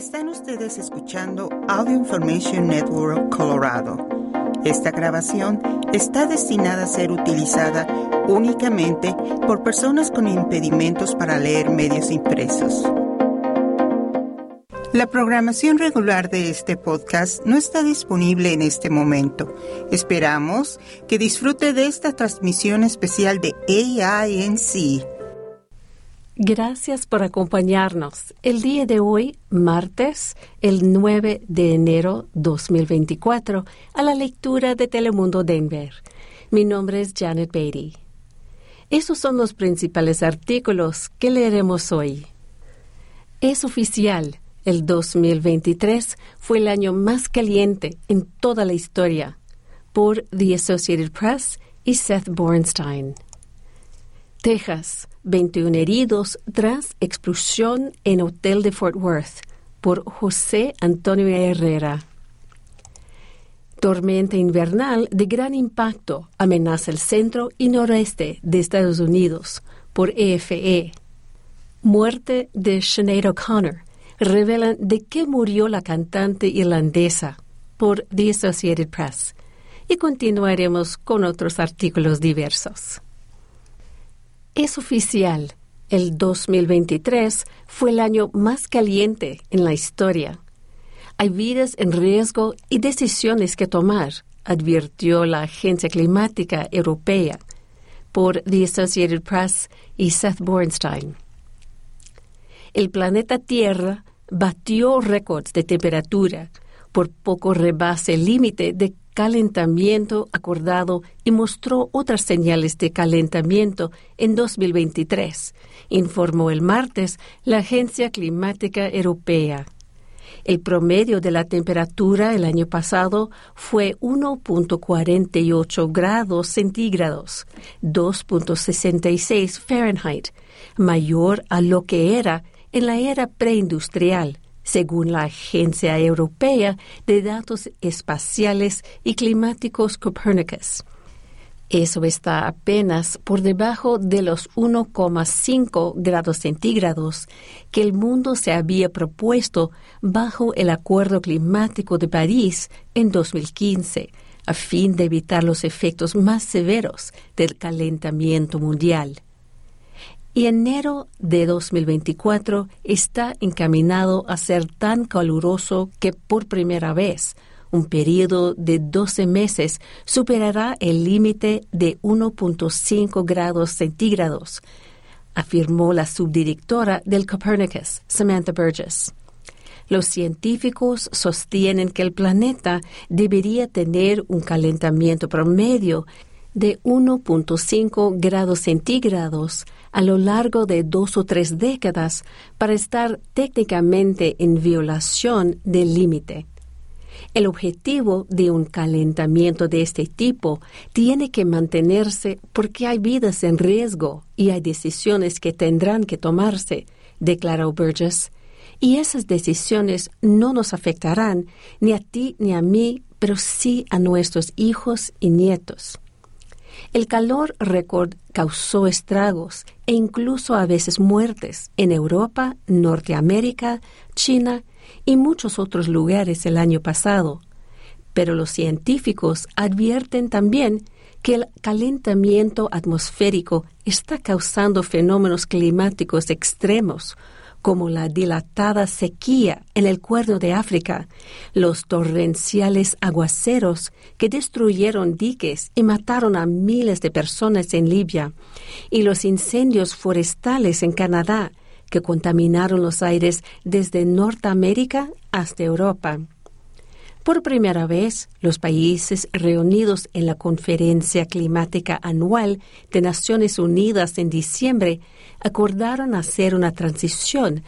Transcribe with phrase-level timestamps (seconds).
[0.00, 4.06] Están ustedes escuchando Audio Information Network Colorado.
[4.64, 5.60] Esta grabación
[5.92, 7.84] está destinada a ser utilizada
[8.28, 9.12] únicamente
[9.44, 12.84] por personas con impedimentos para leer medios impresos.
[14.92, 19.52] La programación regular de este podcast no está disponible en este momento.
[19.90, 20.78] Esperamos
[21.08, 25.17] que disfrute de esta transmisión especial de AINC
[26.40, 28.32] Gracias por acompañarnos.
[28.44, 35.42] El día de hoy, martes, el 9 de enero 2024, a la lectura de Telemundo
[35.42, 35.90] Denver.
[36.52, 37.94] Mi nombre es Janet Beatty.
[38.88, 42.28] Esos son los principales artículos que leeremos hoy.
[43.40, 49.40] Es oficial, el 2023 fue el año más caliente en toda la historia,
[49.92, 53.16] por The Associated Press y Seth Bornstein.
[54.40, 59.42] Texas, 21 heridos tras explosión en hotel de Fort Worth
[59.80, 62.02] por José Antonio Herrera.
[63.80, 70.92] Tormenta invernal de gran impacto amenaza el centro y noroeste de Estados Unidos por EFE.
[71.82, 73.84] Muerte de Sinead O'Connor
[74.18, 77.38] revelan de qué murió la cantante irlandesa
[77.76, 79.36] por The Associated Press.
[79.86, 83.00] Y continuaremos con otros artículos diversos.
[84.58, 85.54] Es oficial,
[85.88, 90.40] el 2023 fue el año más caliente en la historia.
[91.16, 97.38] Hay vidas en riesgo y decisiones que tomar, advirtió la Agencia Climática Europea
[98.10, 101.14] por The Associated Press y Seth Bornstein.
[102.74, 106.50] El planeta Tierra batió récords de temperatura,
[106.92, 114.36] por poco rebase el límite de calentamiento acordado y mostró otras señales de calentamiento en
[114.36, 115.56] 2023,
[115.88, 119.66] informó el martes la Agencia Climática Europea.
[120.44, 127.48] El promedio de la temperatura el año pasado fue 1.48 grados centígrados,
[127.82, 130.28] 2.66 Fahrenheit,
[130.76, 134.38] mayor a lo que era en la era preindustrial
[134.68, 140.84] según la Agencia Europea de Datos Espaciales y Climáticos Copernicus.
[141.70, 147.28] Eso está apenas por debajo de los 1,5 grados centígrados
[147.70, 149.70] que el mundo se había propuesto
[150.02, 154.10] bajo el Acuerdo Climático de París en 2015,
[154.46, 159.22] a fin de evitar los efectos más severos del calentamiento mundial
[160.34, 167.34] y enero de 2024 está encaminado a ser tan caluroso que por primera vez
[167.70, 174.62] un periodo de 12 meses superará el límite de 1.5 grados centígrados,
[175.34, 179.12] afirmó la subdirectora del Copernicus, Samantha Burgess.
[179.88, 186.06] Los científicos sostienen que el planeta debería tener un calentamiento promedio
[186.52, 189.64] de 1.5 grados centígrados
[189.98, 192.22] a lo largo de dos o tres décadas
[192.56, 196.46] para estar técnicamente en violación del límite.
[197.34, 200.60] El objetivo de un calentamiento de este tipo
[200.92, 206.86] tiene que mantenerse porque hay vidas en riesgo y hay decisiones que tendrán que tomarse,
[207.18, 208.30] declaró Burgess.
[208.78, 211.46] Y esas decisiones no nos afectarán
[211.80, 215.98] ni a ti ni a mí, pero sí a nuestros hijos y nietos.
[216.92, 223.80] El calor récord causó estragos e incluso a veces muertes en Europa, Norteamérica,
[224.14, 224.62] China
[225.04, 227.40] y muchos otros lugares el año pasado.
[228.12, 230.84] Pero los científicos advierten también
[231.22, 237.16] que el calentamiento atmosférico está causando fenómenos climáticos extremos,
[237.62, 241.08] como la dilatada sequía en el cuerno de África,
[241.54, 248.32] los torrenciales aguaceros que destruyeron diques y mataron a miles de personas en Libia,
[248.90, 251.52] y los incendios forestales en Canadá
[251.90, 256.18] que contaminaron los aires desde Norteamérica hasta Europa.
[257.28, 264.30] Por primera vez, los países reunidos en la Conferencia Climática Anual de Naciones Unidas en
[264.30, 265.00] diciembre
[265.40, 267.62] acordaron hacer una transición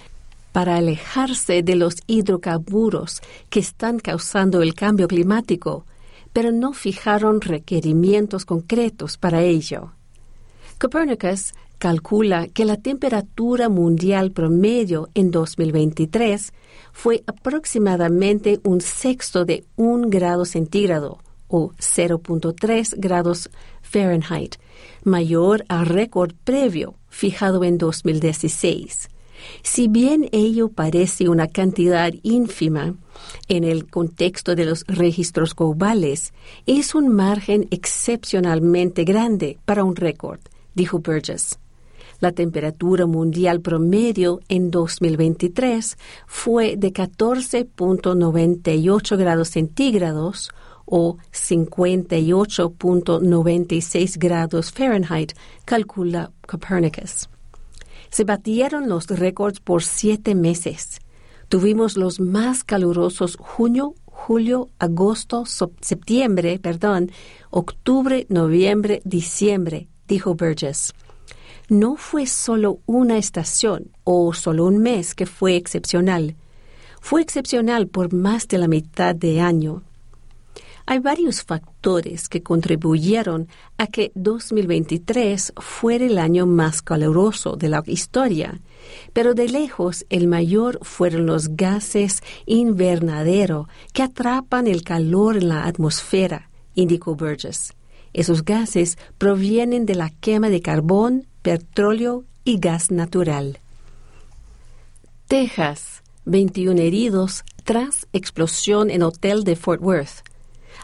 [0.53, 5.85] para alejarse de los hidrocarburos que están causando el cambio climático,
[6.33, 9.93] pero no fijaron requerimientos concretos para ello.
[10.79, 16.53] Copernicus calcula que la temperatura mundial promedio en 2023
[16.93, 21.19] fue aproximadamente un sexto de un grado centígrado
[21.49, 23.51] o 0.3 grados
[23.83, 24.57] Fahrenheit,
[25.05, 29.11] mayor al récord previo fijado en 2016.
[29.63, 32.95] Si bien ello parece una cantidad ínfima
[33.49, 36.33] en el contexto de los registros globales,
[36.67, 40.41] es un margen excepcionalmente grande para un récord,
[40.75, 41.59] dijo Burgess.
[42.21, 45.97] La temperatura mundial promedio en 2023
[46.27, 50.51] fue de 14.98 grados centígrados
[50.91, 55.33] o 58.96 grados Fahrenheit,
[55.65, 57.31] calcula Copernicus.
[58.11, 60.99] Se batieron los récords por siete meses.
[61.49, 67.11] Tuvimos los más calurosos junio, julio, agosto, septiembre, perdón,
[67.51, 70.93] octubre, noviembre, diciembre, dijo Burgess.
[71.69, 76.35] No fue solo una estación o solo un mes que fue excepcional.
[77.01, 79.85] Fue excepcional por más de la mitad de año.
[80.91, 83.47] Hay varios factores que contribuyeron
[83.79, 88.61] a que 2023 fuera el año más caluroso de la historia,
[89.13, 95.65] pero de lejos el mayor fueron los gases invernadero que atrapan el calor en la
[95.65, 97.73] atmósfera, indicó Burgess.
[98.13, 103.61] Esos gases provienen de la quema de carbón, petróleo y gas natural.
[105.29, 110.30] Texas, 21 heridos tras explosión en hotel de Fort Worth.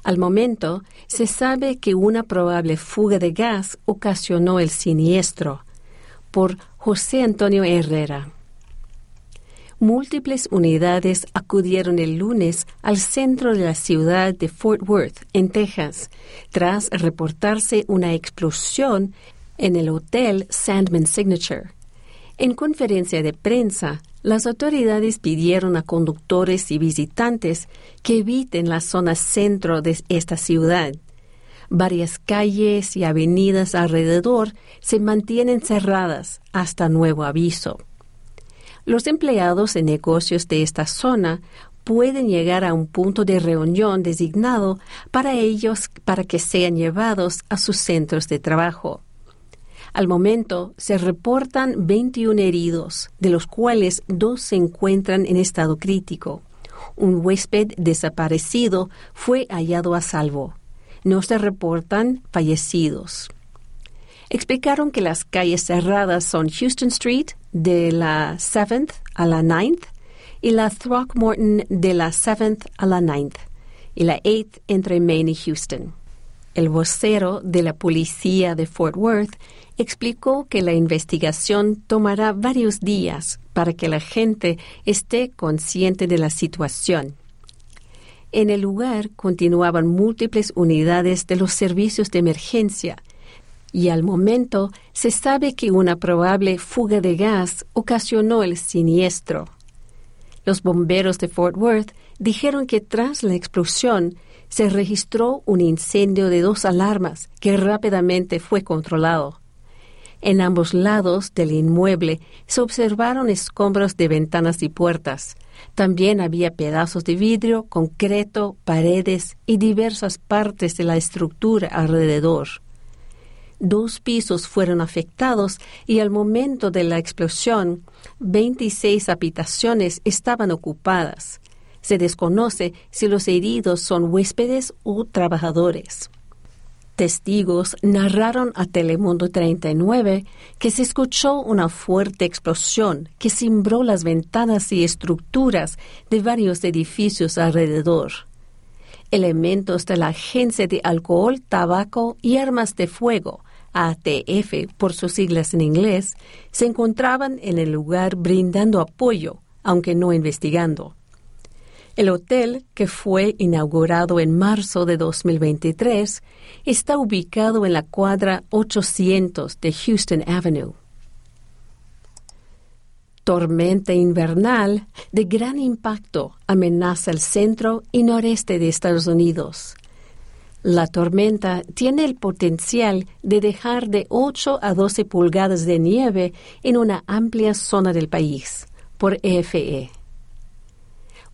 [0.07, 5.65] Al momento, se sabe que una probable fuga de gas ocasionó el siniestro.
[6.31, 8.31] Por José Antonio Herrera.
[9.81, 16.09] Múltiples unidades acudieron el lunes al centro de la ciudad de Fort Worth, en Texas,
[16.53, 19.13] tras reportarse una explosión
[19.59, 21.76] en el hotel Sandman Signature.
[22.39, 27.69] En conferencia de prensa, las autoridades pidieron a conductores y visitantes
[28.03, 30.93] que eviten la zona centro de esta ciudad.
[31.71, 37.79] Varias calles y avenidas alrededor se mantienen cerradas hasta nuevo aviso.
[38.85, 41.41] Los empleados en negocios de esta zona
[41.85, 44.79] pueden llegar a un punto de reunión designado
[45.11, 49.01] para ellos para que sean llevados a sus centros de trabajo.
[49.93, 56.43] Al momento se reportan 21 heridos, de los cuales dos se encuentran en estado crítico.
[56.97, 60.55] Un huésped desaparecido fue hallado a salvo.
[61.05, 63.29] No se reportan fallecidos.
[64.29, 69.85] Explicaron que las calles cerradas son Houston Street de la 7th a la 9th
[70.41, 73.37] y la Throckmorton de la 7th a la 9th
[73.95, 75.95] y la 8th entre Maine y Houston.
[76.55, 79.37] El vocero de la policía de Fort Worth
[79.79, 86.31] explicó que la investigación tomará varios días para que la gente esté consciente de la
[86.31, 87.15] situación.
[88.33, 92.97] En el lugar continuaban múltiples unidades de los servicios de emergencia
[93.73, 99.47] y al momento se sabe que una probable fuga de gas ocasionó el siniestro.
[100.45, 104.17] Los bomberos de Fort Worth dijeron que tras la explosión
[104.49, 109.41] se registró un incendio de dos alarmas que rápidamente fue controlado.
[110.23, 115.37] En ambos lados del inmueble se observaron escombros de ventanas y puertas.
[115.75, 122.49] También había pedazos de vidrio, concreto, paredes y diversas partes de la estructura alrededor.
[123.59, 127.85] Dos pisos fueron afectados y al momento de la explosión,
[128.19, 131.41] 26 habitaciones estaban ocupadas.
[131.81, 136.11] Se desconoce si los heridos son huéspedes o trabajadores.
[136.97, 140.25] Testigos narraron a Telemundo 39
[140.59, 147.37] que se escuchó una fuerte explosión que cimbró las ventanas y estructuras de varios edificios
[147.37, 148.13] alrededor.
[149.11, 155.53] Elementos de la Agencia de Alcohol, Tabaco y Armas de Fuego, ATF por sus siglas
[155.53, 156.17] en inglés,
[156.51, 160.96] se encontraban en el lugar brindando apoyo, aunque no investigando.
[161.97, 166.23] El hotel, que fue inaugurado en marzo de 2023,
[166.67, 170.75] está ubicado en la cuadra 800 de Houston Avenue.
[173.25, 179.75] Tormenta invernal de gran impacto amenaza el centro y noreste de Estados Unidos.
[180.63, 186.77] La tormenta tiene el potencial de dejar de 8 a 12 pulgadas de nieve en
[186.77, 188.67] una amplia zona del país,
[188.99, 189.96] por EFE.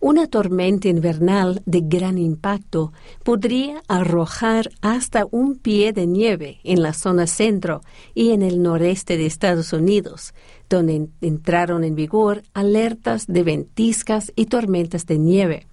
[0.03, 2.91] Una tormenta invernal de gran impacto
[3.23, 7.79] podría arrojar hasta un pie de nieve en la zona centro
[8.13, 10.33] y en el noreste de Estados Unidos,
[10.69, 15.67] donde entraron en vigor alertas de ventiscas y tormentas de nieve.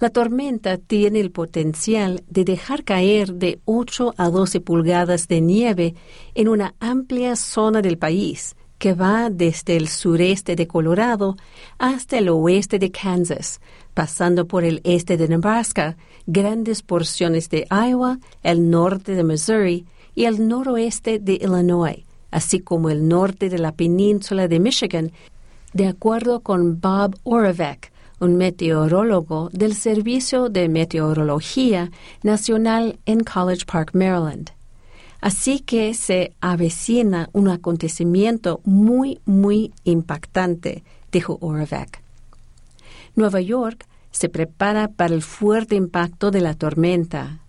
[0.00, 5.94] La tormenta tiene el potencial de dejar caer de 8 a 12 pulgadas de nieve
[6.34, 11.36] en una amplia zona del país, que va desde el sureste de Colorado
[11.78, 13.60] hasta el oeste de Kansas,
[13.94, 20.24] pasando por el este de Nebraska, grandes porciones de Iowa, el norte de Missouri y
[20.24, 25.12] el noroeste de Illinois, así como el norte de la península de Michigan,
[25.72, 31.90] de acuerdo con Bob Oravec, un meteorólogo del Servicio de Meteorología
[32.22, 34.57] Nacional en College Park, Maryland.
[35.20, 42.02] Así que se avecina un acontecimiento muy, muy impactante, dijo Oravec.
[43.16, 47.40] Nueva York se prepara para el fuerte impacto de la tormenta.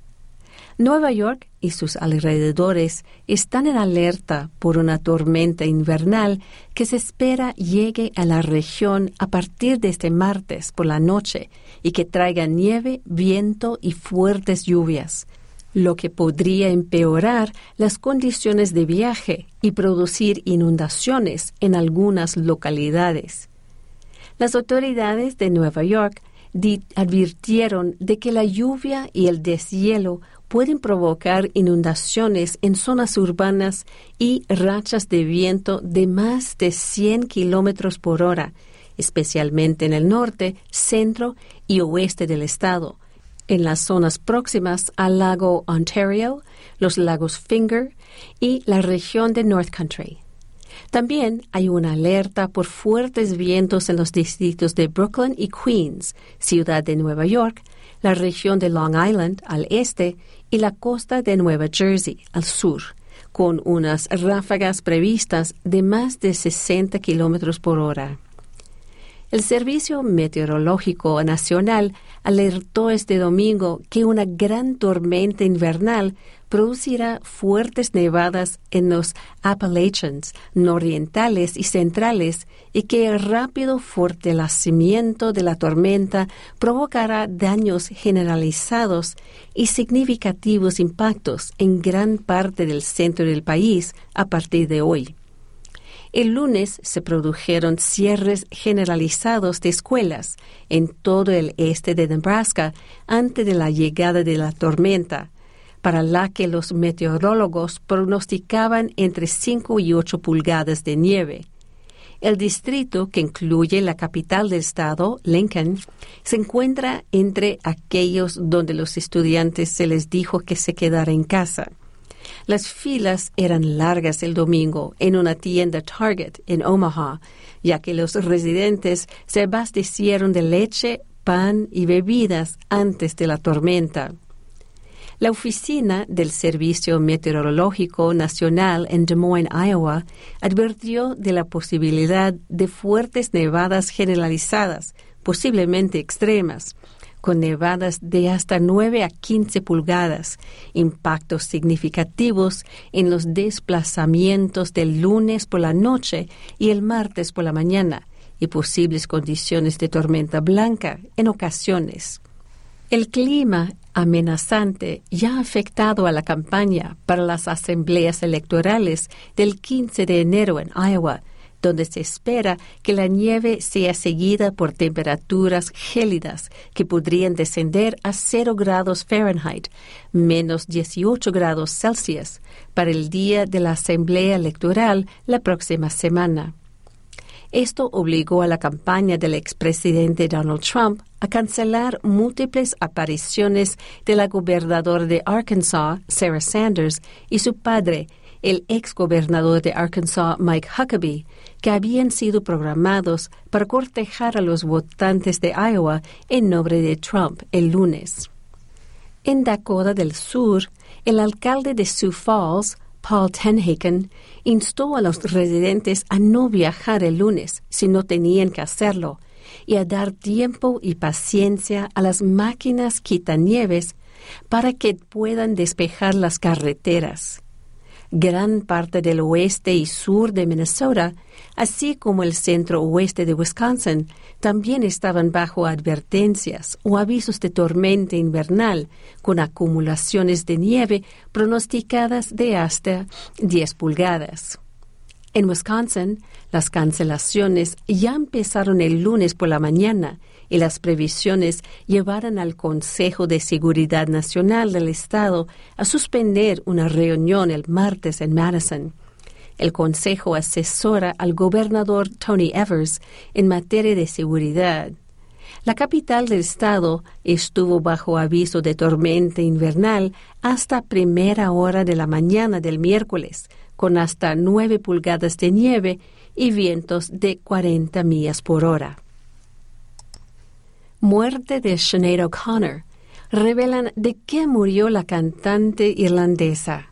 [0.79, 6.41] Nueva York y sus alrededores están en alerta por una tormenta invernal
[6.73, 11.49] que se espera llegue a la región a partir de este martes por la noche
[11.83, 15.27] y que traiga nieve, viento y fuertes lluvias,
[15.73, 23.49] lo que podría empeorar las condiciones de viaje y producir inundaciones en algunas localidades.
[24.37, 26.21] Las autoridades de Nueva York
[26.95, 33.85] advirtieron de que la lluvia y el deshielo pueden provocar inundaciones en zonas urbanas
[34.17, 38.53] y rachas de viento de más de 100 kilómetros por hora,
[38.97, 41.35] especialmente en el norte, centro
[41.67, 42.97] y oeste del estado,
[43.49, 46.43] en las zonas próximas al lago Ontario,
[46.77, 47.95] los lagos Finger
[48.39, 50.19] y la región de North Country.
[50.91, 56.83] También hay una alerta por fuertes vientos en los distritos de Brooklyn y Queens, ciudad
[56.83, 57.63] de Nueva York,
[58.01, 60.15] la región de Long Island al este
[60.49, 62.81] y la costa de Nueva Jersey al sur,
[63.31, 68.19] con unas ráfagas previstas de más de 60 kilómetros por hora.
[69.31, 71.93] El Servicio Meteorológico Nacional
[72.23, 76.15] alertó este domingo que una gran tormenta invernal
[76.49, 85.43] producirá fuertes nevadas en los Appalachians nororientales y centrales y que el rápido fortalecimiento de
[85.43, 89.15] la tormenta provocará daños generalizados
[89.53, 95.15] y significativos impactos en gran parte del centro del país a partir de hoy.
[96.11, 100.37] El lunes se produjeron cierres generalizados de escuelas
[100.67, 102.73] en todo el este de Nebraska
[103.05, 105.29] antes de la llegada de la tormenta,
[105.81, 111.45] para la que los meteorólogos pronosticaban entre 5 y 8 pulgadas de nieve.
[112.21, 115.79] El distrito, que incluye la capital del estado, Lincoln,
[116.23, 121.71] se encuentra entre aquellos donde los estudiantes se les dijo que se quedara en casa.
[122.49, 127.21] Las filas eran largas el domingo en una tienda Target en Omaha,
[127.61, 134.15] ya que los residentes se abastecieron de leche, pan y bebidas antes de la tormenta.
[135.19, 140.07] La oficina del Servicio Meteorológico Nacional en Des Moines, Iowa,
[140.41, 146.75] advirtió de la posibilidad de fuertes nevadas generalizadas, posiblemente extremas,
[147.21, 150.37] con nevadas de hasta 9 a 15 pulgadas,
[150.73, 157.53] impactos significativos en los desplazamientos del lunes por la noche y el martes por la
[157.53, 158.07] mañana,
[158.39, 162.21] y posibles condiciones de tormenta blanca en ocasiones.
[162.89, 170.05] El clima amenazante ya ha afectado a la campaña para las asambleas electorales del 15
[170.05, 171.21] de enero en Iowa,
[171.61, 178.13] donde se espera que la nieve sea seguida por temperaturas gélidas que podrían descender a
[178.13, 179.67] 0 grados Fahrenheit,
[180.11, 182.41] menos 18 grados Celsius,
[182.73, 186.53] para el día de la asamblea electoral la próxima semana.
[187.51, 194.27] Esto obligó a la campaña del expresidente Donald Trump a cancelar múltiples apariciones de la
[194.27, 198.07] gobernadora de Arkansas, Sarah Sanders, y su padre,
[198.41, 201.25] el exgobernador de Arkansas, Mike Huckabee,
[201.61, 207.43] que habían sido programados para cortejar a los votantes de Iowa en nombre de Trump
[207.51, 208.29] el lunes.
[209.23, 210.69] En Dakota del Sur,
[211.05, 214.09] el alcalde de Sioux Falls, Paul Tenhaken,
[214.43, 219.19] instó a los residentes a no viajar el lunes si no tenían que hacerlo
[219.65, 223.95] y a dar tiempo y paciencia a las máquinas quitanieves
[224.47, 227.41] para que puedan despejar las carreteras.
[228.11, 231.13] Gran parte del oeste y sur de Minnesota,
[231.55, 234.07] así como el centro oeste de Wisconsin,
[234.39, 238.87] también estaban bajo advertencias o avisos de tormenta invernal,
[239.21, 243.05] con acumulaciones de nieve pronosticadas de hasta
[243.37, 244.59] 10 pulgadas.
[245.33, 252.39] En Wisconsin, las cancelaciones ya empezaron el lunes por la mañana y las previsiones llevaron
[252.39, 258.93] al Consejo de Seguridad Nacional del Estado a suspender una reunión el martes en Madison.
[259.57, 263.01] El Consejo asesora al gobernador Tony Evers
[263.33, 264.91] en materia de seguridad.
[265.65, 272.07] La capital del estado estuvo bajo aviso de tormenta invernal hasta primera hora de la
[272.07, 275.99] mañana del miércoles, con hasta nueve pulgadas de nieve
[276.35, 278.97] y vientos de 40 millas por hora.
[281.01, 282.83] Muerte de Sinead O'Connor
[283.31, 286.91] revelan de qué murió la cantante irlandesa.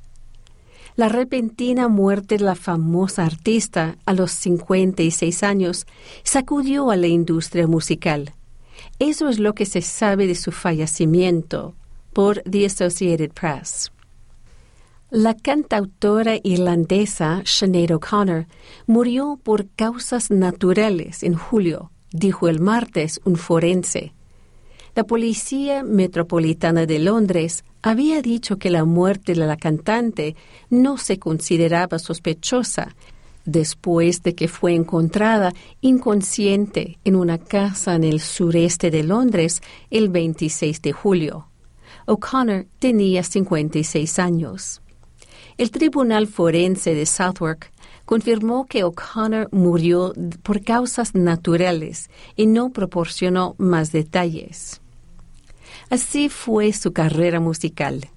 [0.95, 5.85] La repentina muerte de la famosa artista a los 56 años
[6.23, 8.33] sacudió a la industria musical.
[8.97, 11.75] Eso es lo que se sabe de su fallecimiento
[12.13, 13.91] por The Associated Press.
[15.09, 18.47] La cantautora irlandesa Sinead O'Connor
[18.85, 24.13] murió por causas naturales en julio, dijo el martes un forense.
[24.95, 30.35] La Policía Metropolitana de Londres había dicho que la muerte de la cantante
[30.69, 32.95] no se consideraba sospechosa
[33.45, 40.09] después de que fue encontrada inconsciente en una casa en el sureste de Londres el
[40.09, 41.47] 26 de julio.
[42.05, 44.81] O'Connor tenía 56 años.
[45.57, 47.71] El Tribunal Forense de Southwark
[48.07, 54.79] confirmó que O'Connor murió por causas naturales y no proporcionó más detalles.
[55.89, 58.07] Así fue su carrera musical.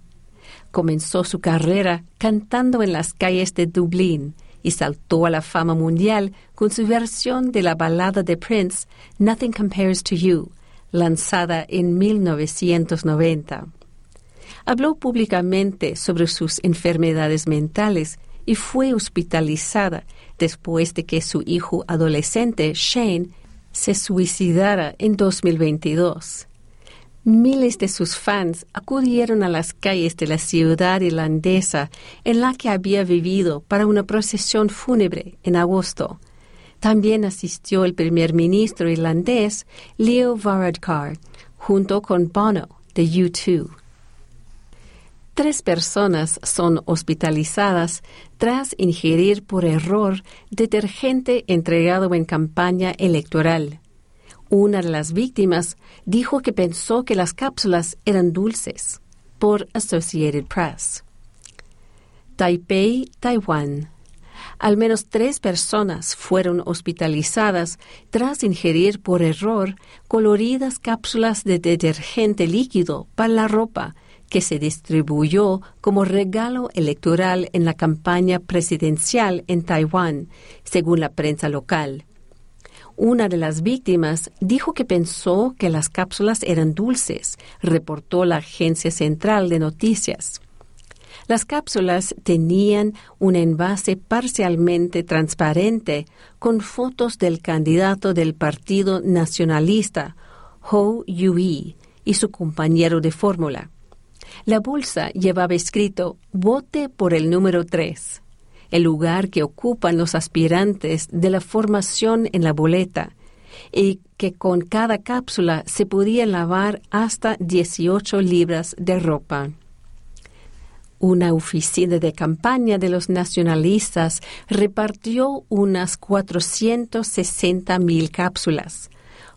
[0.70, 6.34] Comenzó su carrera cantando en las calles de Dublín y saltó a la fama mundial
[6.54, 8.86] con su versión de la balada de Prince,
[9.18, 10.52] Nothing Compares to You,
[10.92, 13.66] lanzada en 1990.
[14.66, 18.20] Habló públicamente sobre sus enfermedades mentales
[18.50, 20.02] y fue hospitalizada
[20.36, 23.28] después de que su hijo adolescente, Shane,
[23.70, 26.48] se suicidara en 2022.
[27.22, 31.92] Miles de sus fans acudieron a las calles de la ciudad irlandesa
[32.24, 36.18] en la que había vivido para una procesión fúnebre en agosto.
[36.80, 39.64] También asistió el primer ministro irlandés
[39.96, 41.18] Leo Varadkar
[41.56, 43.79] junto con Bono de U2.
[45.34, 48.02] Tres personas son hospitalizadas
[48.36, 53.80] tras ingerir por error detergente entregado en campaña electoral.
[54.48, 59.00] Una de las víctimas dijo que pensó que las cápsulas eran dulces
[59.38, 61.04] por Associated Press.
[62.36, 63.90] Taipei, Taiwán.
[64.58, 67.78] Al menos tres personas fueron hospitalizadas
[68.10, 69.76] tras ingerir por error
[70.08, 73.94] coloridas cápsulas de detergente líquido para la ropa
[74.30, 80.28] que se distribuyó como regalo electoral en la campaña presidencial en Taiwán,
[80.64, 82.06] según la prensa local.
[82.96, 88.90] Una de las víctimas dijo que pensó que las cápsulas eran dulces, reportó la Agencia
[88.90, 90.40] Central de Noticias.
[91.26, 96.06] Las cápsulas tenían un envase parcialmente transparente
[96.38, 100.16] con fotos del candidato del Partido Nacionalista,
[100.70, 103.70] Ho Yui, y su compañero de fórmula.
[104.44, 108.22] La bolsa llevaba escrito Vote por el número 3
[108.70, 113.14] el lugar que ocupan los aspirantes de la formación en la boleta
[113.72, 119.50] y que con cada cápsula se podía lavar hasta 18 libras de ropa.
[120.98, 128.90] Una oficina de campaña de los nacionalistas repartió unas 460 mil cápsulas.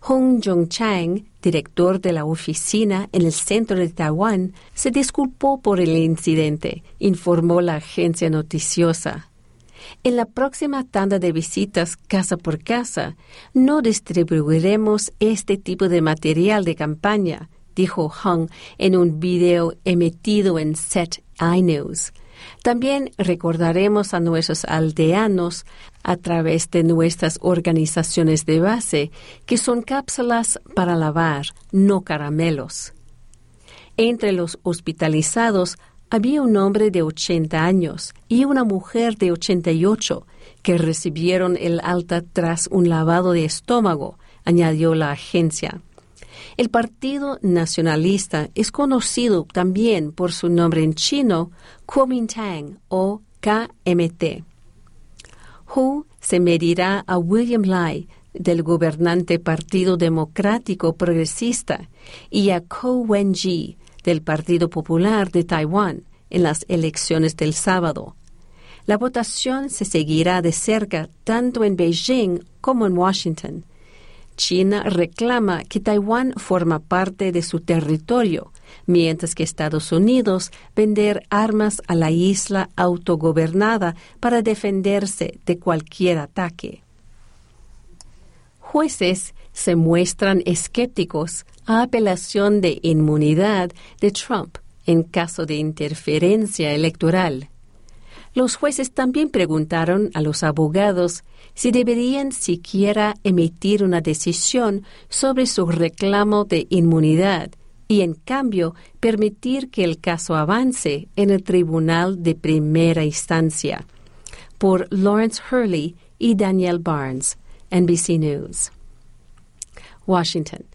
[0.05, 5.95] Hong Jong-chang, director de la oficina en el centro de Taiwán, se disculpó por el
[5.95, 9.29] incidente, informó la agencia noticiosa.
[10.03, 13.15] En la próxima tanda de visitas casa por casa,
[13.53, 20.75] no distribuiremos este tipo de material de campaña, dijo Hong en un video emitido en
[20.75, 22.11] Set iNews.
[22.61, 25.65] También recordaremos a nuestros aldeanos
[26.03, 29.11] a través de nuestras organizaciones de base
[29.45, 32.93] que son cápsulas para lavar, no caramelos.
[33.97, 35.77] Entre los hospitalizados
[36.09, 40.25] había un hombre de 80 años y una mujer de 88
[40.61, 45.81] que recibieron el alta tras un lavado de estómago, añadió la agencia.
[46.57, 51.51] El Partido Nacionalista es conocido también por su nombre en chino,
[51.85, 54.43] Kuomintang o KMT.
[55.75, 61.89] Hu se medirá a William Lai del gobernante Partido Democrático Progresista
[62.29, 68.15] y a Ko Wen-ji del Partido Popular de Taiwán en las elecciones del sábado.
[68.85, 73.65] La votación se seguirá de cerca tanto en Beijing como en Washington.
[74.35, 78.51] China reclama que Taiwán forma parte de su territorio,
[78.85, 86.81] mientras que Estados Unidos vender armas a la isla autogobernada para defenderse de cualquier ataque.
[88.59, 97.49] Jueces se muestran escépticos a apelación de inmunidad de Trump en caso de interferencia electoral.
[98.33, 105.65] Los jueces también preguntaron a los abogados si deberían siquiera emitir una decisión sobre su
[105.67, 107.51] reclamo de inmunidad
[107.87, 113.85] y en cambio permitir que el caso avance en el tribunal de primera instancia.
[114.57, 117.37] Por Lawrence Hurley y Daniel Barnes,
[117.69, 118.71] NBC News.
[120.05, 120.72] Washington.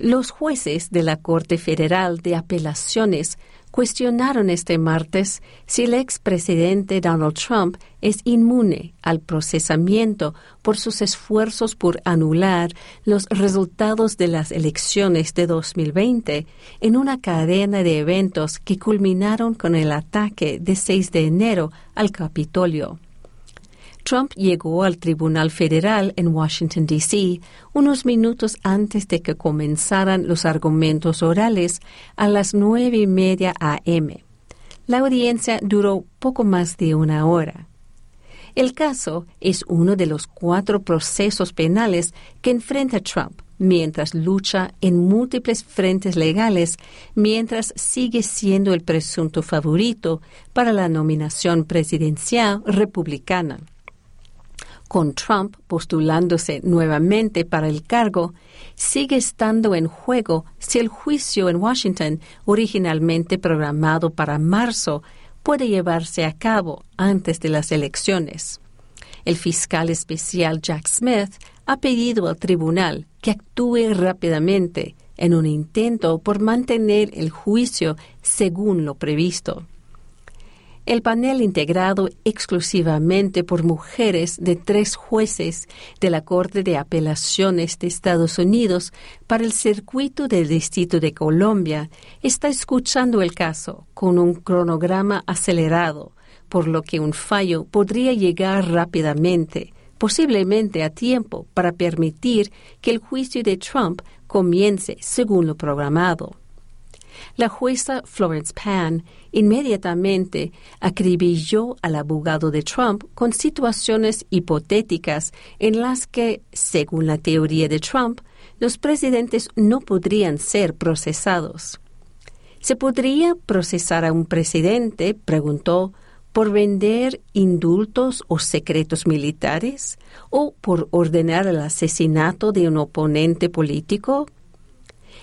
[0.00, 3.36] Los jueces de la Corte Federal de Apelaciones
[3.72, 11.74] cuestionaron este martes si el expresidente Donald Trump es inmune al procesamiento por sus esfuerzos
[11.74, 12.70] por anular
[13.04, 16.46] los resultados de las elecciones de 2020
[16.80, 22.12] en una cadena de eventos que culminaron con el ataque de 6 de enero al
[22.12, 23.00] Capitolio.
[24.04, 27.40] Trump llegó al Tribunal Federal en Washington, D.C.
[27.72, 31.80] unos minutos antes de que comenzaran los argumentos orales
[32.16, 34.24] a las nueve y media a.m.
[34.86, 37.66] La audiencia duró poco más de una hora.
[38.54, 44.96] El caso es uno de los cuatro procesos penales que enfrenta Trump mientras lucha en
[44.96, 46.76] múltiples frentes legales,
[47.14, 53.58] mientras sigue siendo el presunto favorito para la nominación presidencial republicana
[54.88, 58.34] con Trump postulándose nuevamente para el cargo,
[58.74, 65.02] sigue estando en juego si el juicio en Washington, originalmente programado para marzo,
[65.42, 68.60] puede llevarse a cabo antes de las elecciones.
[69.24, 71.34] El fiscal especial Jack Smith
[71.66, 78.84] ha pedido al tribunal que actúe rápidamente en un intento por mantener el juicio según
[78.84, 79.66] lo previsto.
[80.88, 85.68] El panel integrado exclusivamente por mujeres de tres jueces
[86.00, 88.94] de la Corte de Apelaciones de Estados Unidos
[89.26, 91.90] para el circuito del Distrito de Colombia
[92.22, 96.12] está escuchando el caso con un cronograma acelerado,
[96.48, 102.96] por lo que un fallo podría llegar rápidamente, posiblemente a tiempo para permitir que el
[102.96, 106.37] juicio de Trump comience según lo programado.
[107.36, 116.06] La jueza Florence Pan inmediatamente acribilló al abogado de Trump con situaciones hipotéticas en las
[116.06, 118.20] que, según la teoría de Trump,
[118.58, 121.80] los presidentes no podrían ser procesados.
[122.60, 125.14] ¿Se podría procesar a un presidente?
[125.14, 125.92] preguntó,
[126.32, 129.98] por vender indultos o secretos militares
[130.30, 134.26] o por ordenar el asesinato de un oponente político?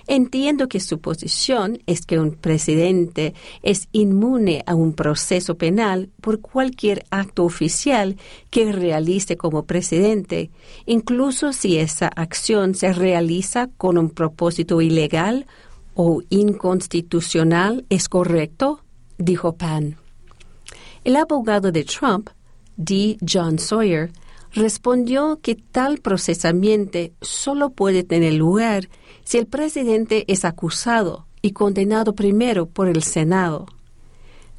[0.08, 6.40] Entiendo que su posición es que un presidente es inmune a un proceso penal por
[6.40, 8.16] cualquier acto oficial
[8.50, 10.50] que realice como presidente,
[10.86, 15.46] incluso si esa acción se realiza con un propósito ilegal
[15.94, 18.80] o inconstitucional, ¿es correcto?
[19.18, 19.96] dijo Pan.
[21.02, 22.30] El abogado de Trump,
[22.76, 23.16] D.
[23.26, 24.12] John Sawyer,
[24.52, 28.88] respondió que tal procesamiento solo puede tener lugar
[29.26, 33.66] si el presidente es acusado y condenado primero por el Senado.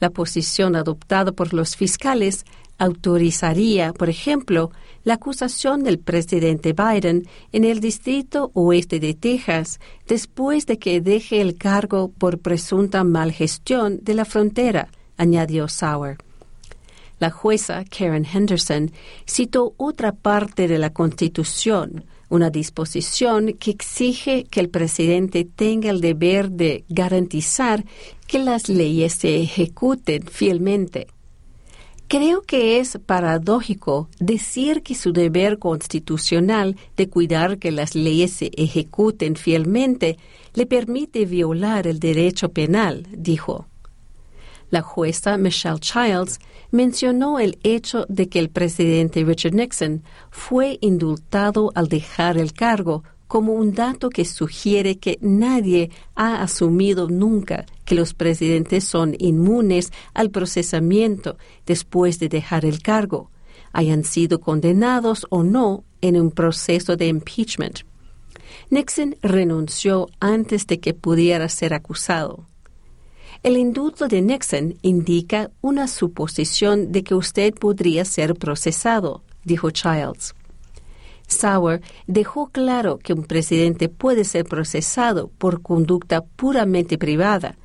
[0.02, 2.46] La posición adoptada por los fiscales
[2.78, 4.72] autorizaría, por ejemplo,
[5.06, 11.40] la acusación del presidente Biden en el distrito oeste de Texas después de que deje
[11.40, 16.18] el cargo por presunta malgestión de la frontera, añadió Sauer.
[17.20, 18.92] La jueza Karen Henderson
[19.26, 26.02] citó otra parte de la Constitución una disposición que exige que el presidente tenga el
[26.02, 27.86] deber de garantizar
[28.28, 31.08] que las leyes se ejecuten fielmente.
[32.10, 38.52] Creo que es paradójico decir que su deber constitucional de cuidar que las leyes se
[38.56, 40.18] ejecuten fielmente
[40.54, 43.68] le permite violar el derecho penal, dijo.
[44.70, 46.40] La jueza Michelle Childs
[46.72, 53.04] mencionó el hecho de que el presidente Richard Nixon fue indultado al dejar el cargo
[53.28, 59.92] como un dato que sugiere que nadie ha asumido nunca que los presidentes son inmunes
[60.14, 63.30] al procesamiento después de dejar el cargo,
[63.74, 67.80] hayan sido condenados o no en un proceso de impeachment.
[68.70, 72.47] Nixon renunció antes de que pudiera ser acusado.
[73.44, 80.34] El indulto de Nixon indica una suposición de que usted podría ser procesado, dijo Childs.
[81.28, 87.58] Sauer dejó claro que un presidente puede ser procesado por conducta puramente privada,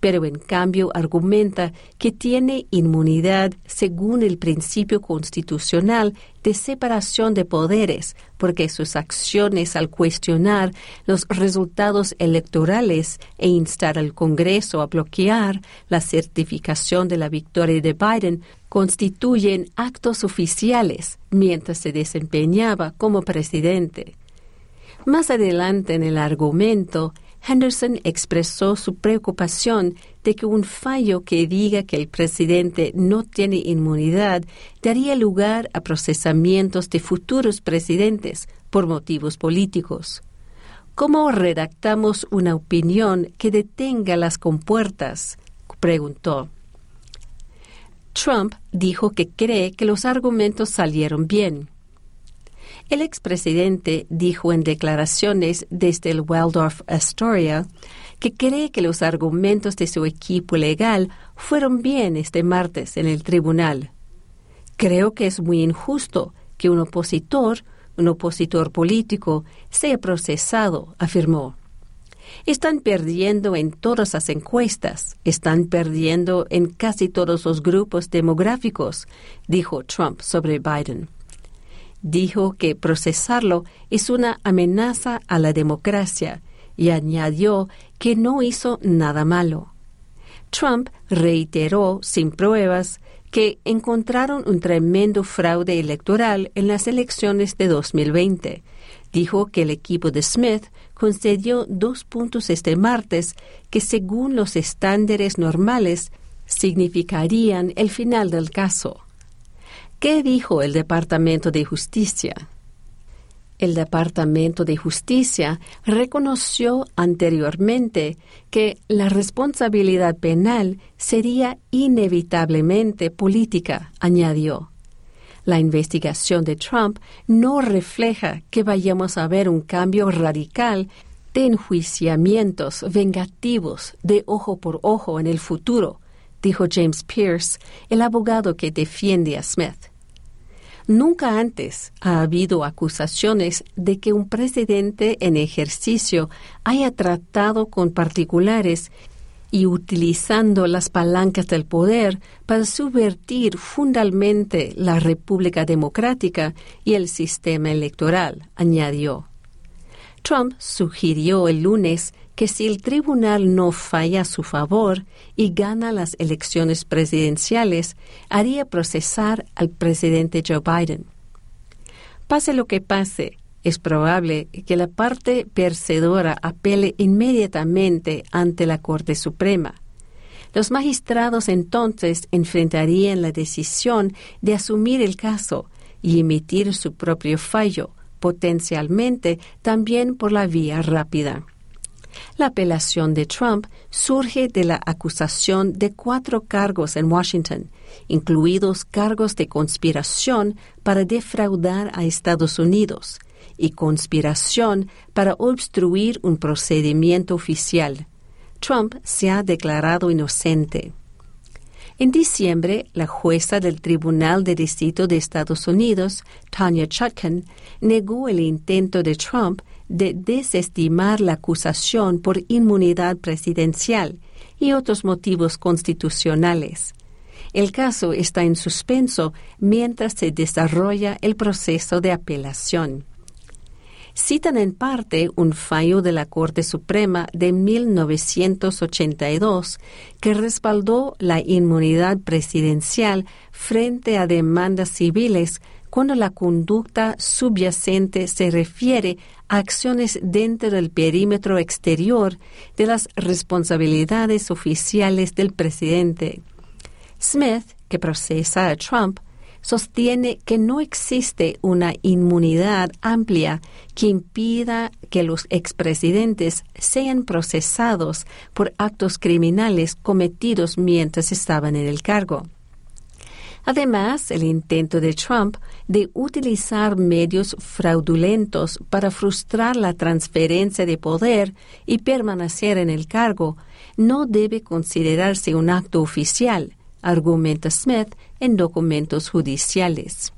[0.00, 8.14] pero en cambio argumenta que tiene inmunidad según el principio constitucional de separación de poderes,
[8.36, 10.72] porque sus acciones al cuestionar
[11.06, 17.94] los resultados electorales e instar al Congreso a bloquear la certificación de la victoria de
[17.94, 24.14] Biden constituyen actos oficiales mientras se desempeñaba como presidente.
[25.04, 27.14] Más adelante en el argumento,
[27.46, 33.56] Henderson expresó su preocupación de que un fallo que diga que el presidente no tiene
[33.56, 34.42] inmunidad
[34.82, 40.22] daría lugar a procesamientos de futuros presidentes por motivos políticos.
[40.96, 45.38] ¿Cómo redactamos una opinión que detenga las compuertas?
[45.78, 46.48] preguntó.
[48.12, 51.68] Trump dijo que cree que los argumentos salieron bien.
[52.88, 57.66] El expresidente dijo en declaraciones desde el Waldorf Astoria
[58.20, 63.24] que cree que los argumentos de su equipo legal fueron bien este martes en el
[63.24, 63.90] tribunal.
[64.76, 67.64] Creo que es muy injusto que un opositor,
[67.96, 71.56] un opositor político, sea procesado, afirmó.
[72.44, 79.08] Están perdiendo en todas las encuestas, están perdiendo en casi todos los grupos demográficos,
[79.48, 81.08] dijo Trump sobre Biden
[82.06, 86.40] dijo que procesarlo es una amenaza a la democracia
[86.76, 89.72] y añadió que no hizo nada malo.
[90.50, 93.00] Trump reiteró sin pruebas
[93.32, 98.62] que encontraron un tremendo fraude electoral en las elecciones de 2020.
[99.12, 103.34] Dijo que el equipo de Smith concedió dos puntos este martes
[103.68, 106.12] que según los estándares normales
[106.44, 109.05] significarían el final del caso.
[110.06, 112.48] ¿Qué dijo el Departamento de Justicia?
[113.58, 118.16] El Departamento de Justicia reconoció anteriormente
[118.50, 124.70] que la responsabilidad penal sería inevitablemente política, añadió.
[125.44, 130.88] La investigación de Trump no refleja que vayamos a ver un cambio radical
[131.34, 135.98] de enjuiciamientos vengativos de ojo por ojo en el futuro,
[136.42, 139.95] dijo James Pierce, el abogado que defiende a Smith.
[140.86, 146.30] Nunca antes ha habido acusaciones de que un presidente en ejercicio
[146.62, 148.92] haya tratado con particulares
[149.50, 157.72] y utilizando las palancas del poder para subvertir fundamentalmente la República Democrática y el sistema
[157.72, 159.26] electoral, añadió.
[160.22, 165.90] Trump sugirió el lunes que si el tribunal no falla a su favor y gana
[165.90, 167.96] las elecciones presidenciales,
[168.28, 171.06] haría procesar al presidente Joe Biden.
[172.28, 179.14] Pase lo que pase, es probable que la parte percedora apele inmediatamente ante la Corte
[179.14, 179.74] Suprema.
[180.52, 185.66] Los magistrados entonces enfrentarían la decisión de asumir el caso
[186.02, 191.44] y emitir su propio fallo, potencialmente también por la vía rápida.
[192.36, 197.70] La apelación de Trump surge de la acusación de cuatro cargos en Washington,
[198.08, 203.18] incluidos cargos de conspiración para defraudar a Estados Unidos
[203.56, 208.06] y conspiración para obstruir un procedimiento oficial.
[208.60, 210.92] Trump se ha declarado inocente.
[211.98, 217.44] En diciembre, la jueza del Tribunal de Distrito de Estados Unidos, Tanya Chutkan,
[217.80, 224.18] negó el intento de Trump de desestimar la acusación por inmunidad presidencial
[224.58, 226.94] y otros motivos constitucionales.
[227.52, 233.04] El caso está en suspenso mientras se desarrolla el proceso de apelación.
[234.18, 239.78] Citan en parte un fallo de la Corte Suprema de 1982
[240.20, 245.60] que respaldó la inmunidad presidencial frente a demandas civiles
[245.96, 249.16] cuando la conducta subyacente se refiere
[249.48, 252.36] a acciones dentro del perímetro exterior
[252.76, 256.42] de las responsabilidades oficiales del presidente.
[257.18, 259.20] Smith, que procesa a Trump,
[259.62, 263.62] sostiene que no existe una inmunidad amplia
[263.94, 272.02] que impida que los expresidentes sean procesados por actos criminales cometidos mientras estaban en el
[272.02, 272.42] cargo.
[273.68, 275.56] Además, el intento de Trump
[275.88, 281.52] de utilizar medios fraudulentos para frustrar la transferencia de poder
[281.84, 283.56] y permanecer en el cargo
[283.96, 290.32] no debe considerarse un acto oficial, argumenta Smith en documentos judiciales.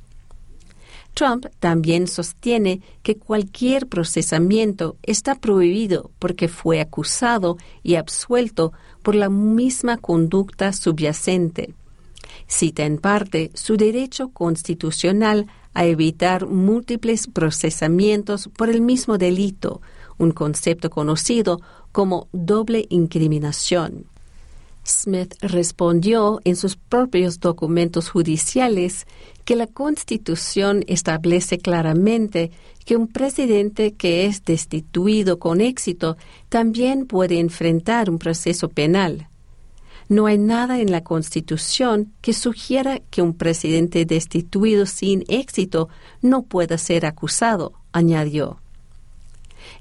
[1.13, 9.29] Trump también sostiene que cualquier procesamiento está prohibido porque fue acusado y absuelto por la
[9.29, 11.75] misma conducta subyacente.
[12.47, 19.81] Cita en parte su derecho constitucional a evitar múltiples procesamientos por el mismo delito,
[20.19, 21.61] un concepto conocido
[21.93, 24.07] como doble incriminación.
[24.89, 29.07] Smith respondió en sus propios documentos judiciales
[29.45, 32.51] que la Constitución establece claramente
[32.85, 36.17] que un presidente que es destituido con éxito
[36.49, 39.29] también puede enfrentar un proceso penal.
[40.09, 45.89] No hay nada en la Constitución que sugiera que un presidente destituido sin éxito
[46.23, 48.59] no pueda ser acusado, añadió.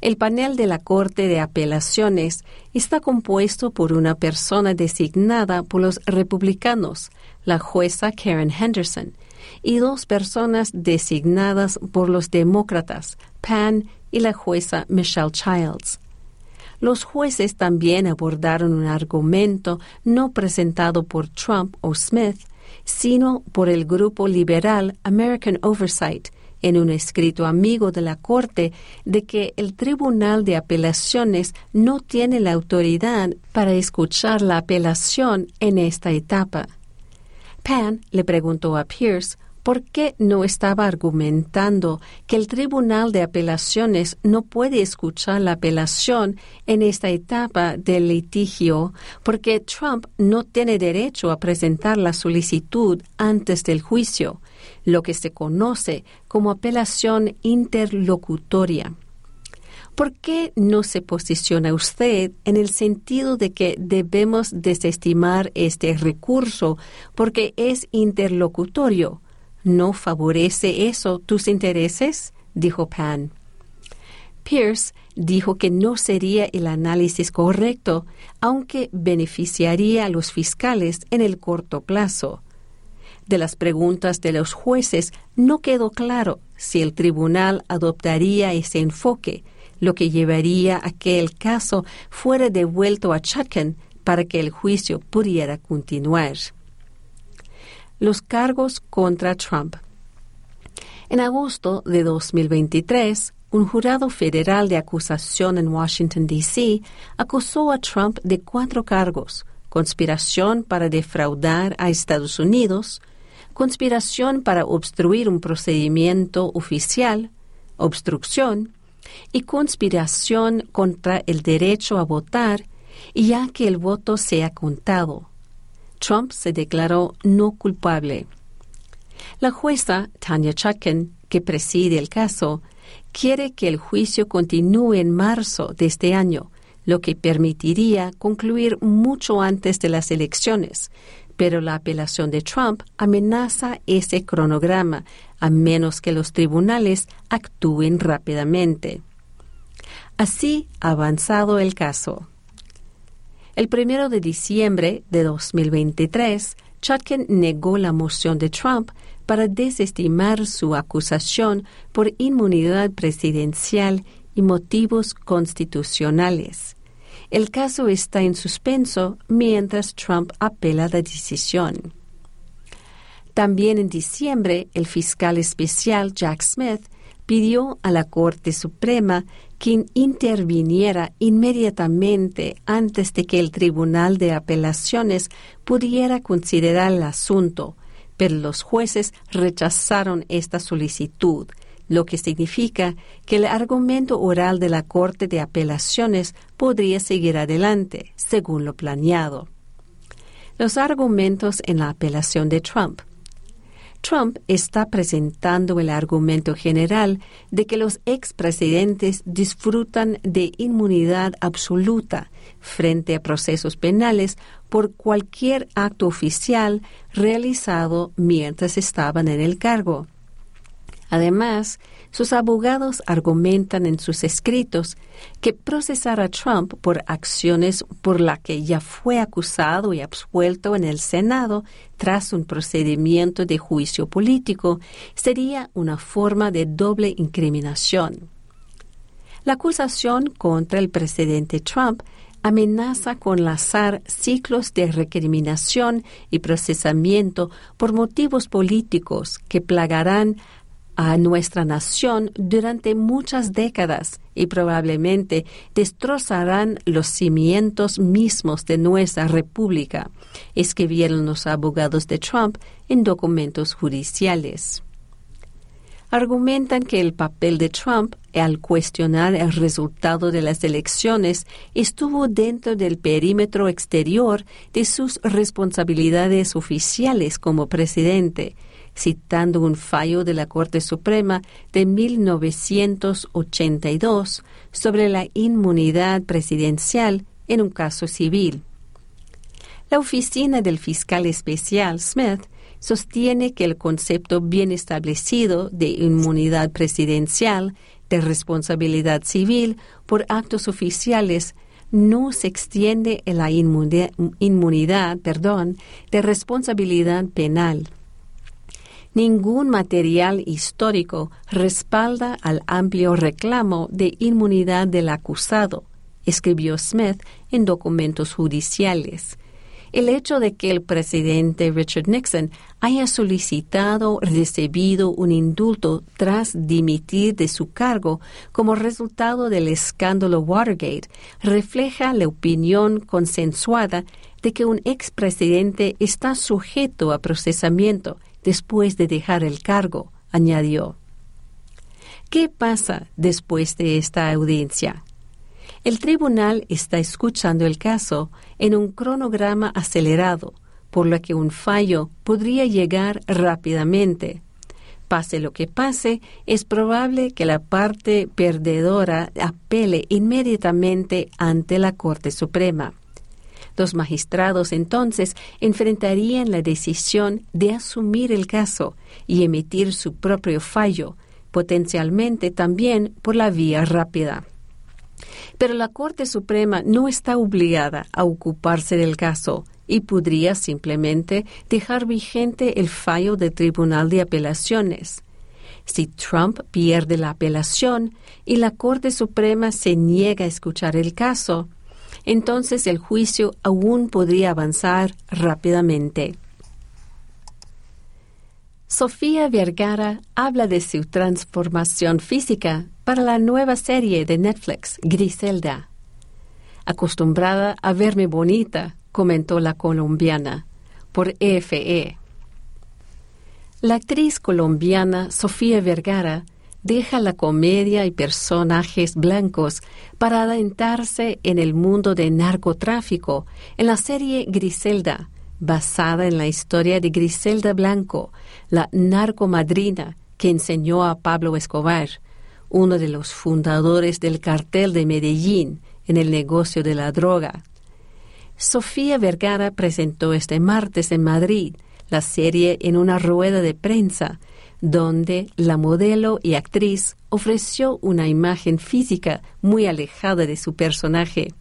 [0.01, 6.01] El panel de la Corte de Apelaciones está compuesto por una persona designada por los
[6.05, 7.09] republicanos,
[7.45, 9.13] la jueza Karen Henderson,
[9.63, 15.99] y dos personas designadas por los demócratas, Pan y la jueza Michelle Childs.
[16.79, 22.39] Los jueces también abordaron un argumento no presentado por Trump o Smith,
[22.85, 26.29] sino por el grupo liberal American Oversight,
[26.61, 28.73] en un escrito amigo de la Corte
[29.05, 35.77] de que el Tribunal de Apelaciones no tiene la autoridad para escuchar la apelación en
[35.77, 36.67] esta etapa.
[37.63, 44.17] Pan le preguntó a Pierce por qué no estaba argumentando que el Tribunal de Apelaciones
[44.23, 51.31] no puede escuchar la apelación en esta etapa del litigio porque Trump no tiene derecho
[51.31, 54.39] a presentar la solicitud antes del juicio
[54.85, 58.93] lo que se conoce como apelación interlocutoria.
[59.95, 66.77] ¿Por qué no se posiciona usted en el sentido de que debemos desestimar este recurso
[67.15, 69.21] porque es interlocutorio?
[69.67, 72.33] ¿No favorece eso tus intereses?
[72.53, 73.31] dijo Pan.
[74.43, 78.05] Pierce dijo que no sería el análisis correcto,
[78.39, 82.41] aunque beneficiaría a los fiscales en el corto plazo
[83.27, 89.43] de las preguntas de los jueces no quedó claro si el tribunal adoptaría ese enfoque,
[89.79, 94.99] lo que llevaría a que el caso fuera devuelto a Chutkan para que el juicio
[94.99, 96.37] pudiera continuar.
[97.99, 99.75] Los cargos contra Trump.
[101.09, 106.81] En agosto de 2023, un jurado federal de acusación en Washington, D.C.
[107.17, 113.01] acusó a Trump de cuatro cargos, conspiración para defraudar a Estados Unidos,
[113.53, 117.31] conspiración para obstruir un procedimiento oficial,
[117.77, 118.73] obstrucción,
[119.31, 122.65] y conspiración contra el derecho a votar,
[123.15, 125.29] ya que el voto sea contado.
[125.99, 128.27] Trump se declaró no culpable.
[129.39, 132.61] La jueza Tanya Chutkan, que preside el caso,
[133.11, 136.51] quiere que el juicio continúe en marzo de este año,
[136.85, 140.89] lo que permitiría concluir mucho antes de las elecciones,
[141.35, 145.03] pero la apelación de Trump amenaza ese cronograma
[145.39, 149.01] a menos que los tribunales actúen rápidamente.
[150.17, 152.27] Así ha avanzado el caso.
[153.57, 158.91] El primero de diciembre de 2023, Chutkin negó la moción de Trump
[159.25, 166.77] para desestimar su acusación por inmunidad presidencial y motivos constitucionales.
[167.31, 171.95] El caso está en suspenso mientras Trump apela la decisión.
[173.33, 176.85] También en diciembre, el fiscal especial Jack Smith
[177.27, 179.25] pidió a la Corte Suprema
[179.59, 185.29] que interviniera inmediatamente antes de que el Tribunal de Apelaciones
[185.63, 187.77] pudiera considerar el asunto,
[188.17, 191.47] pero los jueces rechazaron esta solicitud
[191.87, 198.11] lo que significa que el argumento oral de la Corte de Apelaciones podría seguir adelante,
[198.15, 199.47] según lo planeado.
[200.57, 203.01] Los argumentos en la apelación de Trump.
[204.07, 207.19] Trump está presentando el argumento general
[207.51, 214.37] de que los expresidentes disfrutan de inmunidad absoluta frente a procesos penales
[214.69, 220.07] por cualquier acto oficial realizado mientras estaban en el cargo.
[221.09, 221.77] Además,
[222.11, 224.97] sus abogados argumentan en sus escritos
[225.41, 230.83] que procesar a Trump por acciones por las que ya fue acusado y absuelto en
[230.83, 231.63] el Senado
[231.97, 234.79] tras un procedimiento de juicio político
[235.15, 238.29] sería una forma de doble incriminación.
[239.43, 242.03] La acusación contra el presidente Trump
[242.43, 250.37] amenaza con lanzar ciclos de recriminación y procesamiento por motivos políticos que plagarán
[250.97, 255.45] a nuestra nación durante muchas décadas y probablemente
[255.75, 260.09] destrozarán los cimientos mismos de nuestra república,
[260.55, 262.57] escribieron los abogados de Trump
[262.89, 264.83] en documentos judiciales.
[266.09, 271.45] Argumentan que el papel de Trump al cuestionar el resultado de las elecciones
[271.75, 278.55] estuvo dentro del perímetro exterior de sus responsabilidades oficiales como presidente,
[278.97, 287.69] citando un fallo de la Corte Suprema de 1982 sobre la inmunidad presidencial en un
[287.69, 288.63] caso civil.
[289.89, 292.41] La oficina del fiscal especial Smith
[292.79, 297.75] sostiene que el concepto bien establecido de inmunidad presidencial,
[298.09, 301.55] de responsabilidad civil por actos oficiales,
[301.91, 304.11] no se extiende a la inmunidad,
[306.11, 307.89] de responsabilidad penal.
[309.13, 315.83] Ningún material histórico respalda al amplio reclamo de inmunidad del acusado,
[316.25, 319.37] escribió Smith en documentos judiciales.
[319.93, 322.51] El hecho de que el presidente Richard Nixon
[322.81, 328.19] haya solicitado recibido un indulto tras dimitir de su cargo
[328.51, 331.09] como resultado del escándalo Watergate
[331.41, 334.03] refleja la opinión consensuada
[334.41, 338.17] de que un expresidente está sujeto a procesamiento
[338.47, 340.95] después de dejar el cargo, añadió.
[342.29, 345.03] ¿Qué pasa después de esta audiencia?
[345.83, 350.53] El tribunal está escuchando el caso en un cronograma acelerado,
[350.91, 354.41] por lo que un fallo podría llegar rápidamente.
[355.09, 362.31] Pase lo que pase, es probable que la parte perdedora apele inmediatamente ante la Corte
[362.31, 362.93] Suprema.
[363.77, 368.95] Los magistrados entonces enfrentarían la decisión de asumir el caso
[369.27, 371.15] y emitir su propio fallo,
[371.51, 374.45] potencialmente también por la vía rápida.
[375.59, 382.05] Pero la Corte Suprema no está obligada a ocuparse del caso y podría simplemente dejar
[382.05, 385.23] vigente el fallo del Tribunal de Apelaciones.
[385.85, 388.13] Si Trump pierde la apelación
[388.43, 391.69] y la Corte Suprema se niega a escuchar el caso,
[392.27, 396.35] entonces el juicio aún podría avanzar rápidamente.
[398.87, 405.89] Sofía Vergara habla de su transformación física para la nueva serie de Netflix, Griselda.
[406.85, 410.67] Acostumbrada a verme bonita, comentó la colombiana,
[411.13, 412.17] por EFE.
[413.79, 416.43] La actriz colombiana Sofía Vergara
[416.87, 419.81] deja la comedia y personajes blancos
[420.17, 425.29] para adentrarse en el mundo de narcotráfico en la serie Griselda,
[425.59, 428.31] basada en la historia de Griselda Blanco,
[428.69, 432.09] la narcomadrina que enseñó a Pablo Escobar,
[432.69, 437.63] uno de los fundadores del cartel de Medellín en el negocio de la droga.
[438.55, 441.75] Sofía Vergara presentó este martes en Madrid
[442.09, 444.39] la serie en una rueda de prensa,
[444.81, 451.53] donde la modelo y actriz ofreció una imagen física muy alejada de su personaje.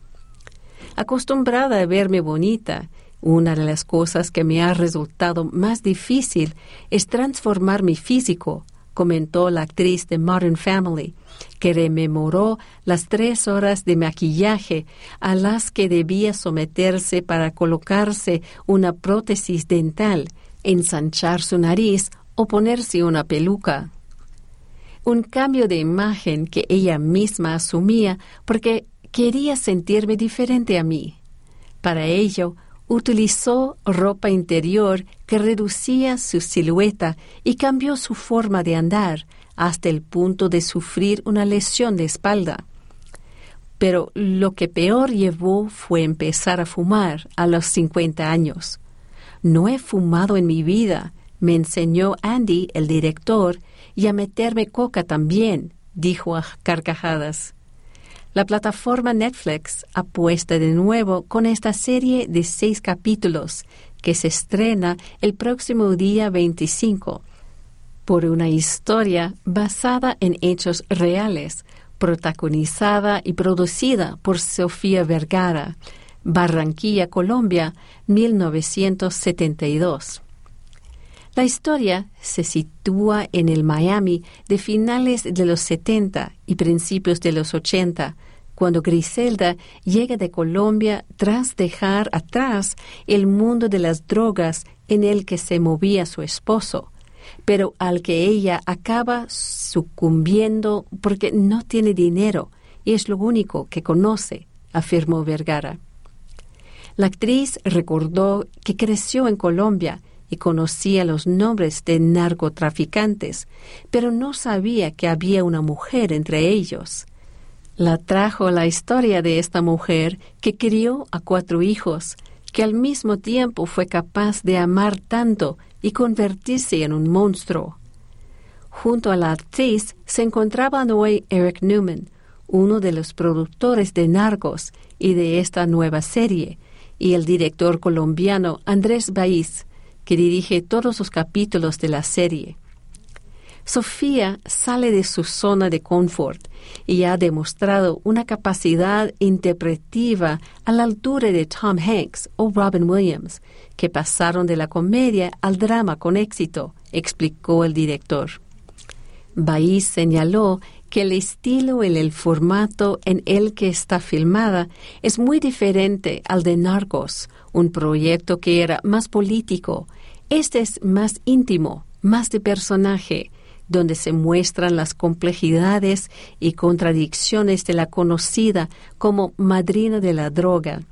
[0.96, 2.88] Acostumbrada a verme bonita,
[3.20, 6.54] una de las cosas que me ha resultado más difícil
[6.90, 8.64] es transformar mi físico
[8.96, 11.14] comentó la actriz de Modern Family,
[11.58, 14.86] que rememoró las tres horas de maquillaje
[15.20, 20.28] a las que debía someterse para colocarse una prótesis dental,
[20.62, 23.90] ensanchar su nariz o ponerse una peluca.
[25.02, 31.16] Un cambio de imagen que ella misma asumía porque quería sentirme diferente a mí.
[31.80, 32.54] Para ello,
[32.88, 39.26] utilizó ropa interior que reducía su silueta y cambió su forma de andar
[39.56, 42.64] hasta el punto de sufrir una lesión de espalda.
[43.78, 48.80] Pero lo que peor llevó fue empezar a fumar a los 50 años.
[49.42, 53.58] No he fumado en mi vida, me enseñó Andy, el director,
[53.94, 57.54] y a meterme coca también, dijo a carcajadas.
[58.34, 63.64] La plataforma Netflix apuesta de nuevo con esta serie de seis capítulos
[64.02, 67.22] que se estrena el próximo día 25
[68.06, 71.66] por una historia basada en hechos reales,
[71.98, 75.76] protagonizada y producida por Sofía Vergara,
[76.22, 77.74] Barranquilla, Colombia,
[78.06, 80.22] 1972.
[81.36, 87.32] La historia se sitúa en el Miami de finales de los 70 y principios de
[87.32, 88.16] los 80,
[88.54, 92.74] cuando Griselda llega de Colombia tras dejar atrás
[93.06, 96.90] el mundo de las drogas en el que se movía su esposo,
[97.44, 102.50] pero al que ella acaba sucumbiendo porque no tiene dinero
[102.82, 105.78] y es lo único que conoce, afirmó Vergara.
[106.96, 113.48] La actriz recordó que creció en Colombia y conocía los nombres de narcotraficantes,
[113.90, 117.06] pero no sabía que había una mujer entre ellos.
[117.76, 122.16] La trajo la historia de esta mujer que crió a cuatro hijos,
[122.52, 127.76] que al mismo tiempo fue capaz de amar tanto y convertirse en un monstruo.
[128.70, 132.08] Junto a la actriz se encontraba Noé Eric Newman,
[132.46, 136.58] uno de los productores de Narcos y de esta nueva serie,
[136.98, 139.66] y el director colombiano Andrés Baiz,
[140.06, 142.56] que dirige todos los capítulos de la serie.
[143.66, 146.40] Sofía sale de su zona de confort
[146.86, 153.42] y ha demostrado una capacidad interpretiva a la altura de Tom Hanks o Robin Williams,
[153.74, 158.30] que pasaron de la comedia al drama con éxito, explicó el director.
[159.34, 164.68] Baís señaló que el estilo y el formato en el que está filmada
[165.02, 169.88] es muy diferente al de Narcos, un proyecto que era más político.
[170.28, 173.30] Este es más íntimo, más de personaje,
[173.68, 176.10] donde se muestran las complejidades
[176.40, 178.68] y contradicciones de la conocida
[178.98, 180.82] como madrina de la droga.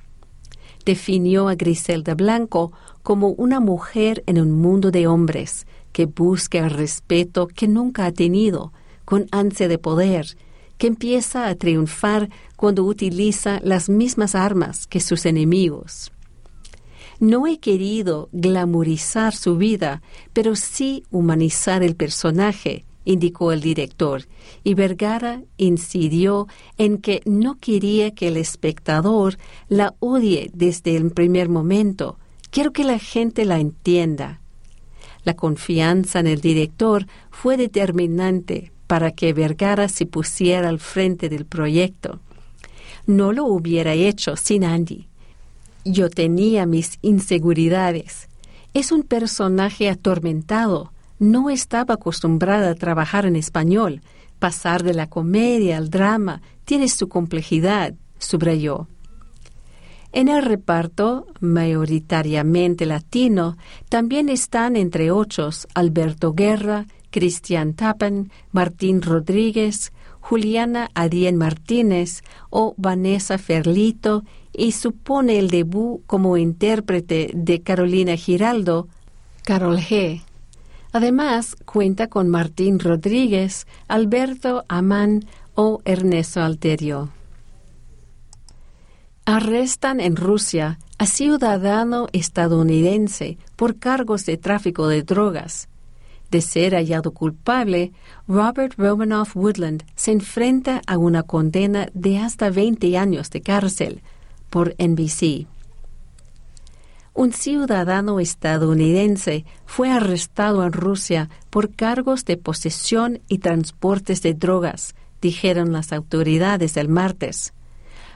[0.85, 2.73] Definió a Griselda Blanco
[3.03, 8.13] como una mujer en un mundo de hombres que busca el respeto que nunca ha
[8.13, 8.73] tenido,
[9.05, 10.37] con ansia de poder,
[10.79, 16.14] que empieza a triunfar cuando utiliza las mismas armas que sus enemigos.
[17.25, 20.03] No he querido glamorizar su vida,
[20.35, 24.25] pero sí humanizar el personaje, indicó el director,
[24.63, 29.39] y Vergara incidió en que no quería que el espectador
[29.71, 32.19] la odie desde el primer momento.
[32.51, 34.43] Quiero que la gente la entienda.
[35.23, 41.47] La confianza en el director fue determinante para que Vergara se pusiera al frente del
[41.47, 42.21] proyecto.
[43.07, 45.09] No lo hubiera hecho sin Andy.
[45.85, 48.29] Yo tenía mis inseguridades.
[48.73, 50.93] Es un personaje atormentado.
[51.19, 54.01] No estaba acostumbrada a trabajar en español.
[54.39, 58.89] Pasar de la comedia al drama tiene su complejidad, subrayó.
[60.13, 63.57] En el reparto, mayoritariamente latino,
[63.89, 73.39] también están entre otros Alberto Guerra, Cristian Tappen, Martín Rodríguez, Juliana Adien Martínez o Vanessa
[73.39, 74.25] Ferlito
[74.57, 78.89] y supone el debut como intérprete de Carolina Giraldo,
[79.43, 80.23] Carol G.
[80.93, 85.25] Además, cuenta con Martín Rodríguez, Alberto Amán
[85.55, 87.11] o Ernesto Alterio.
[89.27, 95.69] Arrestan en Rusia a ciudadano estadounidense por cargos de tráfico de drogas.
[96.31, 97.93] De ser hallado culpable,
[98.29, 104.03] Robert Romanoff Woodland se enfrenta a una condena de hasta 20 años de cárcel
[104.55, 105.49] por NBC.
[107.13, 114.95] Un ciudadano estadounidense fue arrestado en Rusia por cargos de posesión y transportes de drogas,
[115.21, 117.53] dijeron las autoridades el martes.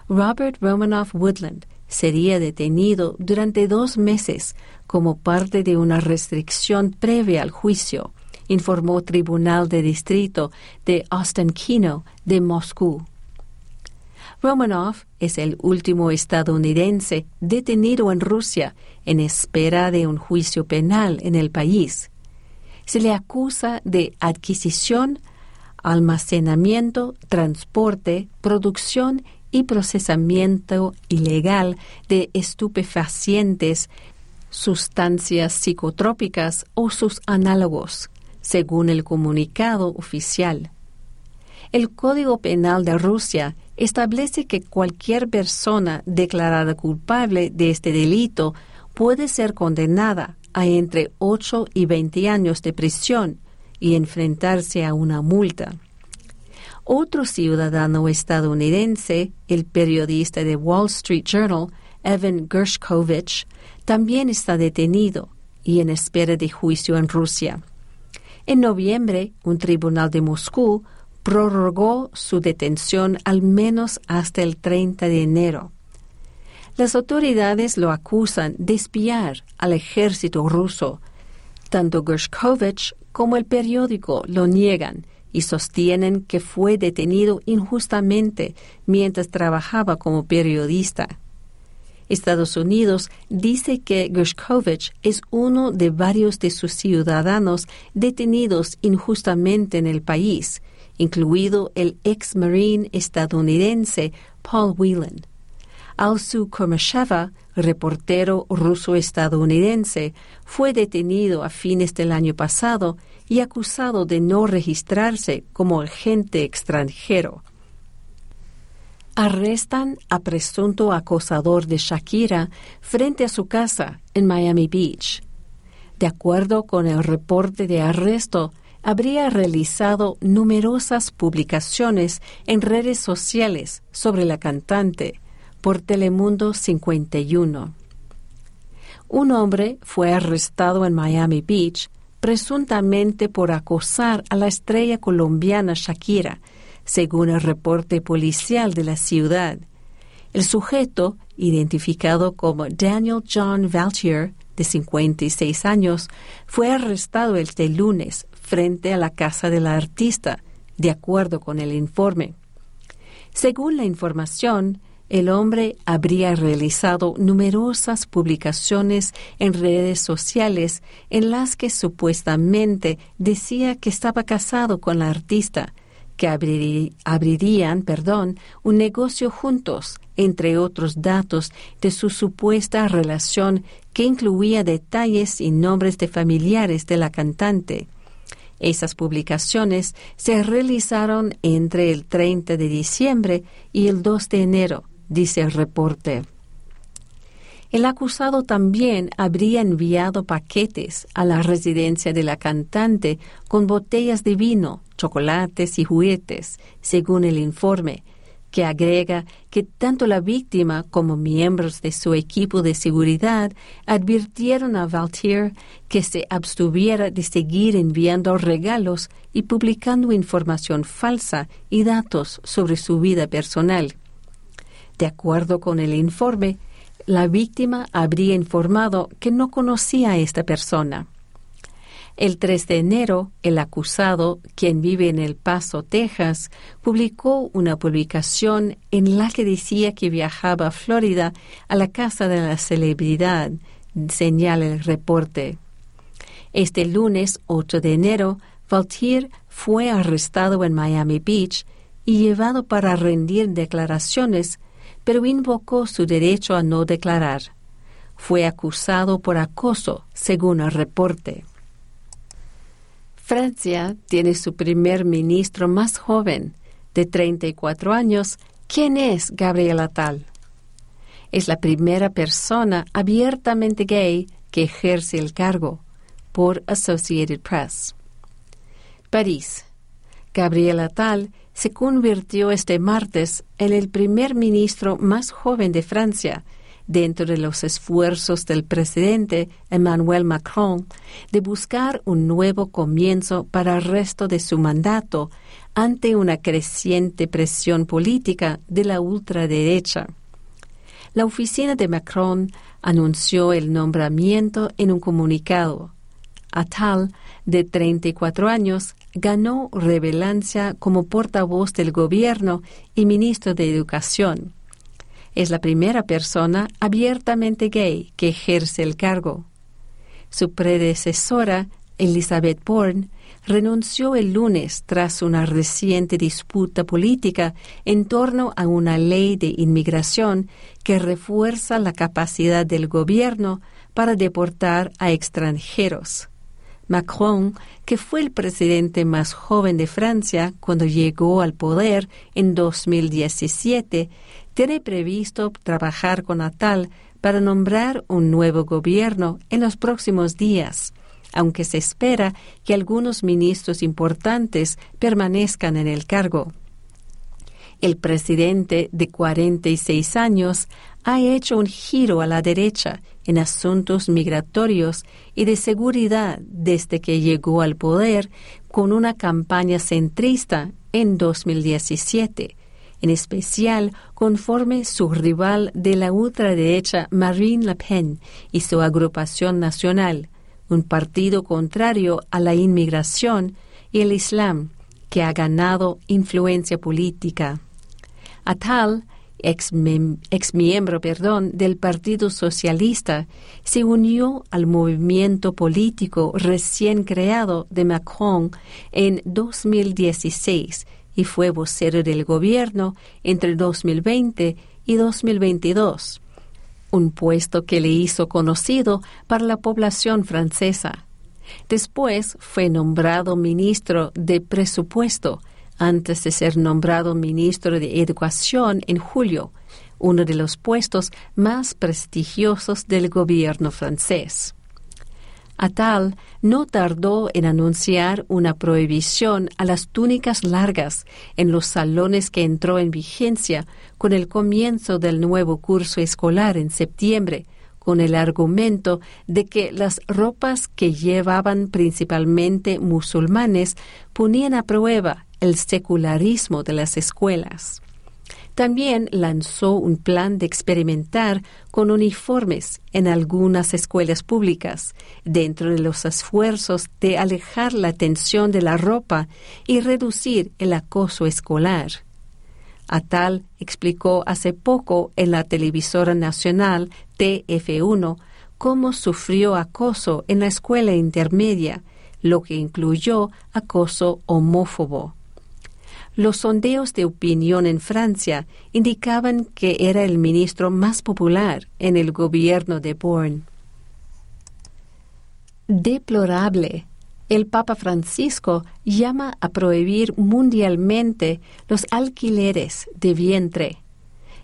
[0.09, 4.55] Robert Romanoff Woodland sería detenido durante dos meses
[4.86, 8.12] como parte de una restricción previa al juicio,
[8.47, 10.53] informó Tribunal de Distrito
[10.86, 13.03] de Ostenkino de Moscú.
[14.41, 21.34] Romanov es el último estadounidense detenido en Rusia en espera de un juicio penal en
[21.34, 22.11] el país.
[22.84, 25.18] Se le acusa de adquisición,
[25.82, 31.76] almacenamiento, transporte, producción y procesamiento ilegal
[32.09, 33.91] de estupefacientes,
[34.51, 38.09] sustancias psicotrópicas o sus análogos,
[38.41, 40.70] según el comunicado oficial.
[41.72, 48.55] El Código Penal de Rusia establece que cualquier persona declarada culpable de este delito
[48.93, 53.39] puede ser condenada a entre 8 y 20 años de prisión
[53.79, 55.76] y enfrentarse a una multa.
[56.83, 61.68] Otro ciudadano estadounidense, el periodista de Wall Street Journal,
[62.03, 63.47] Evan Gershkovich,
[63.85, 65.29] también está detenido
[65.62, 67.62] y en espera de juicio en Rusia.
[68.47, 70.83] En noviembre, un tribunal de Moscú
[71.29, 75.72] prorrogó su detención al menos hasta el 30 de enero.
[76.79, 81.03] Las autoridades lo acusan de espiar al ejército ruso.
[81.68, 88.55] Tanto Gershkovich como el periódico lo niegan y sostienen que fue detenido injustamente
[88.87, 91.09] mientras trabajaba como periodista.
[92.09, 99.87] Estados Unidos dice que Gershkovich es uno de varios de sus ciudadanos detenidos injustamente en
[99.87, 100.62] el país,
[100.99, 105.27] incluido el ex marine estadounidense Paul Whelan.
[105.97, 114.47] Alsu Kurmasheva, reportero ruso-estadounidense, fue detenido a fines del año pasado y acusado de no
[114.47, 117.43] registrarse como agente extranjero
[119.19, 125.25] arrestan a presunto acosador de Shakira frente a su casa en Miami Beach.
[125.99, 128.53] De acuerdo con el reporte de arresto,
[128.89, 135.20] habría realizado numerosas publicaciones en redes sociales sobre la cantante
[135.61, 137.74] por Telemundo 51.
[139.09, 146.41] Un hombre fue arrestado en Miami Beach presuntamente por acosar a la estrella colombiana Shakira,
[146.86, 149.59] según el reporte policial de la ciudad.
[150.32, 156.09] El sujeto, identificado como Daniel John Valtier, de 56 años,
[156.47, 160.43] fue arrestado este lunes frente a la casa de la artista,
[160.79, 162.35] de acuerdo con el informe.
[163.35, 164.81] Según la información,
[165.11, 173.91] el hombre habría realizado numerosas publicaciones en redes sociales en las que supuestamente decía que
[173.91, 175.75] estaba casado con la artista,
[176.17, 176.27] que
[177.05, 185.41] abrirían perdón, un negocio juntos, entre otros datos de su supuesta relación que incluía detalles
[185.41, 187.89] y nombres de familiares de la cantante.
[188.61, 195.41] Esas publicaciones se realizaron entre el 30 de diciembre y el 2 de enero, dice
[195.43, 196.23] el reporte.
[197.71, 204.37] El acusado también habría enviado paquetes a la residencia de la cantante con botellas de
[204.37, 208.05] vino, chocolates y juguetes, según el informe,
[208.51, 213.53] que agrega que tanto la víctima como miembros de su equipo de seguridad
[213.87, 215.53] advirtieron a Valtier
[215.89, 223.01] que se abstuviera de seguir enviando regalos y publicando información falsa y datos sobre su
[223.01, 223.95] vida personal.
[224.99, 226.59] De acuerdo con el informe,
[227.07, 231.07] la víctima habría informado que no conocía a esta persona.
[232.19, 236.51] El 3 de enero, el acusado, quien vive en El Paso, Texas,
[236.83, 241.33] publicó una publicación en la que decía que viajaba a Florida
[241.69, 243.53] a la casa de la celebridad,
[244.09, 245.59] señala el reporte.
[246.53, 248.39] Este lunes 8 de enero,
[248.69, 251.64] Valtier fue arrestado en Miami Beach
[252.05, 254.59] y llevado para rendir declaraciones
[255.09, 257.41] pero invocó su derecho a no declarar.
[258.14, 261.47] Fue acusado por acoso, según el reporte.
[263.29, 266.55] Francia tiene su primer ministro más joven,
[266.95, 268.39] de 34 años.
[268.66, 270.24] ¿Quién es Gabriel Attal?
[271.31, 275.81] Es la primera persona abiertamente gay que ejerce el cargo,
[276.33, 277.95] por Associated Press.
[279.11, 279.66] París.
[280.33, 286.45] Gabriel Attal se convirtió este martes en el primer ministro más joven de Francia,
[286.89, 290.86] dentro de los esfuerzos del presidente Emmanuel Macron
[291.30, 295.30] de buscar un nuevo comienzo para el resto de su mandato
[295.74, 300.09] ante una creciente presión política de la ultraderecha.
[301.14, 302.51] La oficina de Macron
[302.82, 305.93] anunció el nombramiento en un comunicado.
[306.53, 307.12] Atal,
[307.45, 312.62] de 34 años, ganó relevancia como portavoz del gobierno
[312.95, 314.55] y ministro de Educación.
[315.35, 319.45] Es la primera persona abiertamente gay que ejerce el cargo.
[320.31, 323.09] Su predecesora, Elizabeth Bourne,
[323.47, 327.55] renunció el lunes tras una reciente disputa política
[327.85, 330.49] en torno a una ley de inmigración
[330.85, 333.61] que refuerza la capacidad del gobierno
[333.95, 336.29] para deportar a extranjeros.
[336.89, 337.55] Macron,
[337.85, 344.09] que fue el presidente más joven de Francia cuando llegó al poder en 2017,
[344.59, 346.91] tiene previsto trabajar con Atal
[347.21, 350.95] para nombrar un nuevo gobierno en los próximos días,
[351.33, 352.35] aunque se espera
[352.65, 356.53] que algunos ministros importantes permanezcan en el cargo.
[357.81, 360.67] El presidente de 46 años
[361.05, 365.05] ha hecho un giro a la derecha en asuntos migratorios
[365.37, 368.29] y de seguridad desde que llegó al poder
[368.73, 372.57] con una campaña centrista en 2017,
[373.01, 378.19] en especial conforme su rival de la ultraderecha Marine Le Pen
[378.53, 380.29] y su agrupación nacional,
[380.69, 383.57] un partido contrario a la inmigración
[383.93, 384.71] y el Islam,
[385.09, 387.61] que ha ganado influencia política.
[388.45, 389.05] Atal
[389.41, 389.73] ex,
[390.55, 393.27] miembro perdón, del Partido Socialista,
[393.65, 398.51] se unió al movimiento político recién creado de Macron
[398.93, 400.87] en 2016
[401.19, 402.95] y fue vocero del gobierno
[403.25, 404.57] entre 2020
[404.87, 406.21] y 2022,
[406.93, 411.07] un puesto que le hizo conocido para la población francesa.
[411.69, 415.41] Después fue nombrado ministro de Presupuesto
[415.77, 419.51] antes de ser nombrado ministro de Educación en julio,
[419.99, 424.55] uno de los puestos más prestigiosos del gobierno francés.
[425.59, 431.05] Atal no tardó en anunciar una prohibición a las túnicas largas
[431.37, 433.67] en los salones que entró en vigencia
[433.99, 437.47] con el comienzo del nuevo curso escolar en septiembre,
[437.81, 443.77] con el argumento de que las ropas que llevaban principalmente musulmanes
[444.13, 447.83] ponían a prueba el secularismo de las escuelas.
[448.59, 456.05] También lanzó un plan de experimentar con uniformes en algunas escuelas públicas, dentro de los
[456.05, 459.29] esfuerzos de alejar la atención de la ropa
[459.69, 462.03] y reducir el acoso escolar.
[462.89, 468.17] Atal explicó hace poco en la televisora nacional TF1
[468.59, 471.85] cómo sufrió acoso en la escuela intermedia,
[472.23, 475.15] lo que incluyó acoso homófobo.
[476.19, 482.11] Los sondeos de opinión en Francia indicaban que era el ministro más popular en el
[482.11, 483.43] gobierno de Bourne.
[485.69, 486.89] Deplorable
[487.29, 493.79] el Papa Francisco llama a prohibir mundialmente los alquileres de vientre.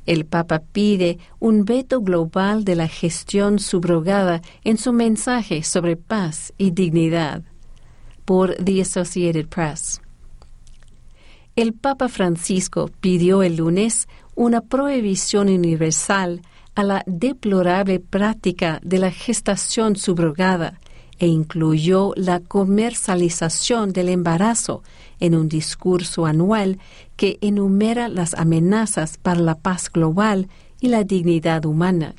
[0.06, 6.52] El Papa pide un veto global de la gestión subrogada en su mensaje sobre paz
[6.56, 7.42] y dignidad.
[8.24, 10.03] Por The Associated Press.
[11.56, 16.42] El Papa Francisco pidió el lunes una prohibición universal
[16.74, 20.80] a la deplorable práctica de la gestación subrogada
[21.20, 24.82] e incluyó la comercialización del embarazo
[25.20, 26.80] en un discurso anual
[27.14, 30.48] que enumera las amenazas para la paz global
[30.80, 32.16] y la dignidad humana.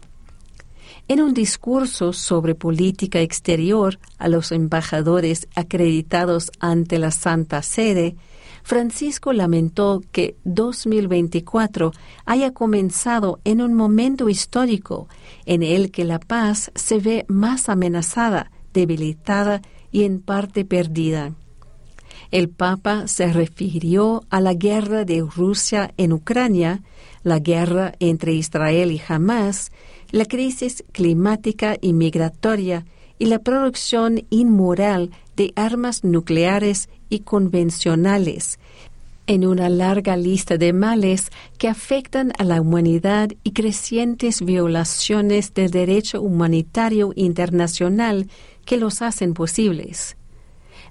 [1.09, 8.15] En un discurso sobre política exterior a los embajadores acreditados ante la Santa Sede,
[8.65, 11.91] Francisco lamentó que 2024
[12.25, 15.07] haya comenzado en un momento histórico
[15.45, 19.61] en el que la paz se ve más amenazada debilitada
[19.91, 21.35] y en parte perdida.
[22.31, 26.81] El Papa se refirió a la guerra de Rusia en Ucrania,
[27.21, 29.71] la guerra entre Israel y Hamas,
[30.09, 32.83] la crisis climática y migratoria
[33.19, 38.59] y la producción inmoral de armas nucleares y convencionales,
[39.27, 45.71] en una larga lista de males que afectan a la humanidad y crecientes violaciones del
[45.71, 48.27] derecho humanitario internacional
[48.65, 50.17] que los hacen posibles.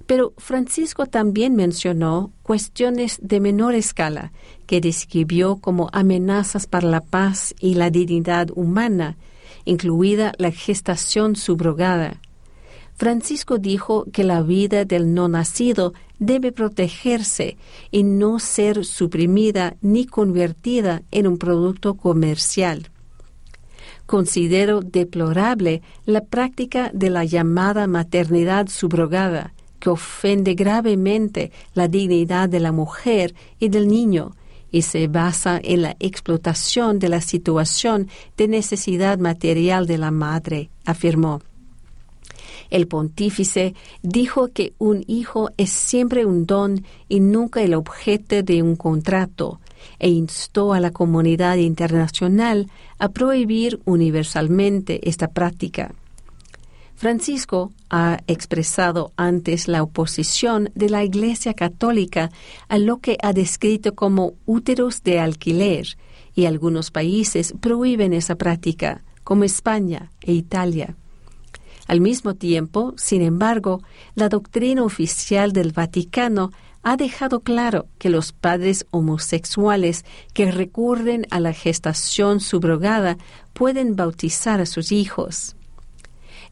[0.07, 4.33] Pero Francisco también mencionó cuestiones de menor escala
[4.67, 9.17] que describió como amenazas para la paz y la dignidad humana,
[9.65, 12.21] incluida la gestación subrogada.
[12.97, 17.57] Francisco dijo que la vida del no nacido debe protegerse
[17.91, 22.91] y no ser suprimida ni convertida en un producto comercial.
[24.07, 32.61] Considero deplorable la práctica de la llamada maternidad subrogada, que ofende gravemente la dignidad de
[32.61, 34.33] la mujer y del niño
[34.75, 40.69] y se basa en la explotación de la situación de necesidad material de la madre,
[40.85, 41.43] afirmó.
[42.71, 48.65] El pontífice dijo que un hijo es siempre un don y nunca el objeto de
[48.65, 49.61] un contrato,
[50.01, 52.69] e instó a la comunidad internacional
[52.99, 55.95] a prohibir universalmente esta práctica.
[56.97, 62.31] Francisco ha expresado antes la oposición de la Iglesia Católica
[62.69, 65.87] a lo que ha descrito como úteros de alquiler,
[66.35, 70.97] y algunos países prohíben esa práctica, como España e Italia.
[71.87, 73.83] Al mismo tiempo, sin embargo,
[74.15, 76.51] la doctrina oficial del Vaticano
[76.83, 83.17] ha dejado claro que los padres homosexuales que recurren a la gestación subrogada
[83.53, 85.54] pueden bautizar a sus hijos.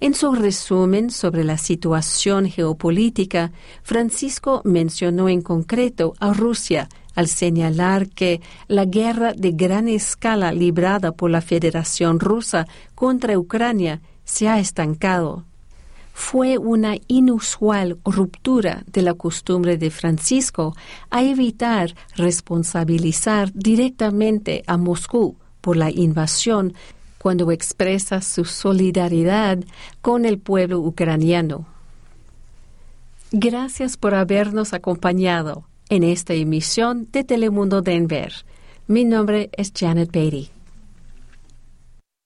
[0.02, 3.52] En su resumen sobre la situación geopolítica,
[3.84, 11.12] Francisco mencionó en concreto a Rusia al señalar que la guerra de gran escala librada
[11.12, 15.44] por la Federación Rusa contra Ucrania se ha estancado.
[16.12, 20.74] fue una inusual ruptura de la costumbre de Francisco
[21.10, 26.74] a evitar responsabilizar directamente a Moscú por la invasión
[27.22, 29.60] cuando expresa su solidaridad
[30.00, 31.66] con el pueblo ucraniano.
[33.30, 38.32] Gracias por habernos acompañado en esta emisión de Telemundo Denver.
[38.88, 40.50] Mi nombre es Janet Beatty.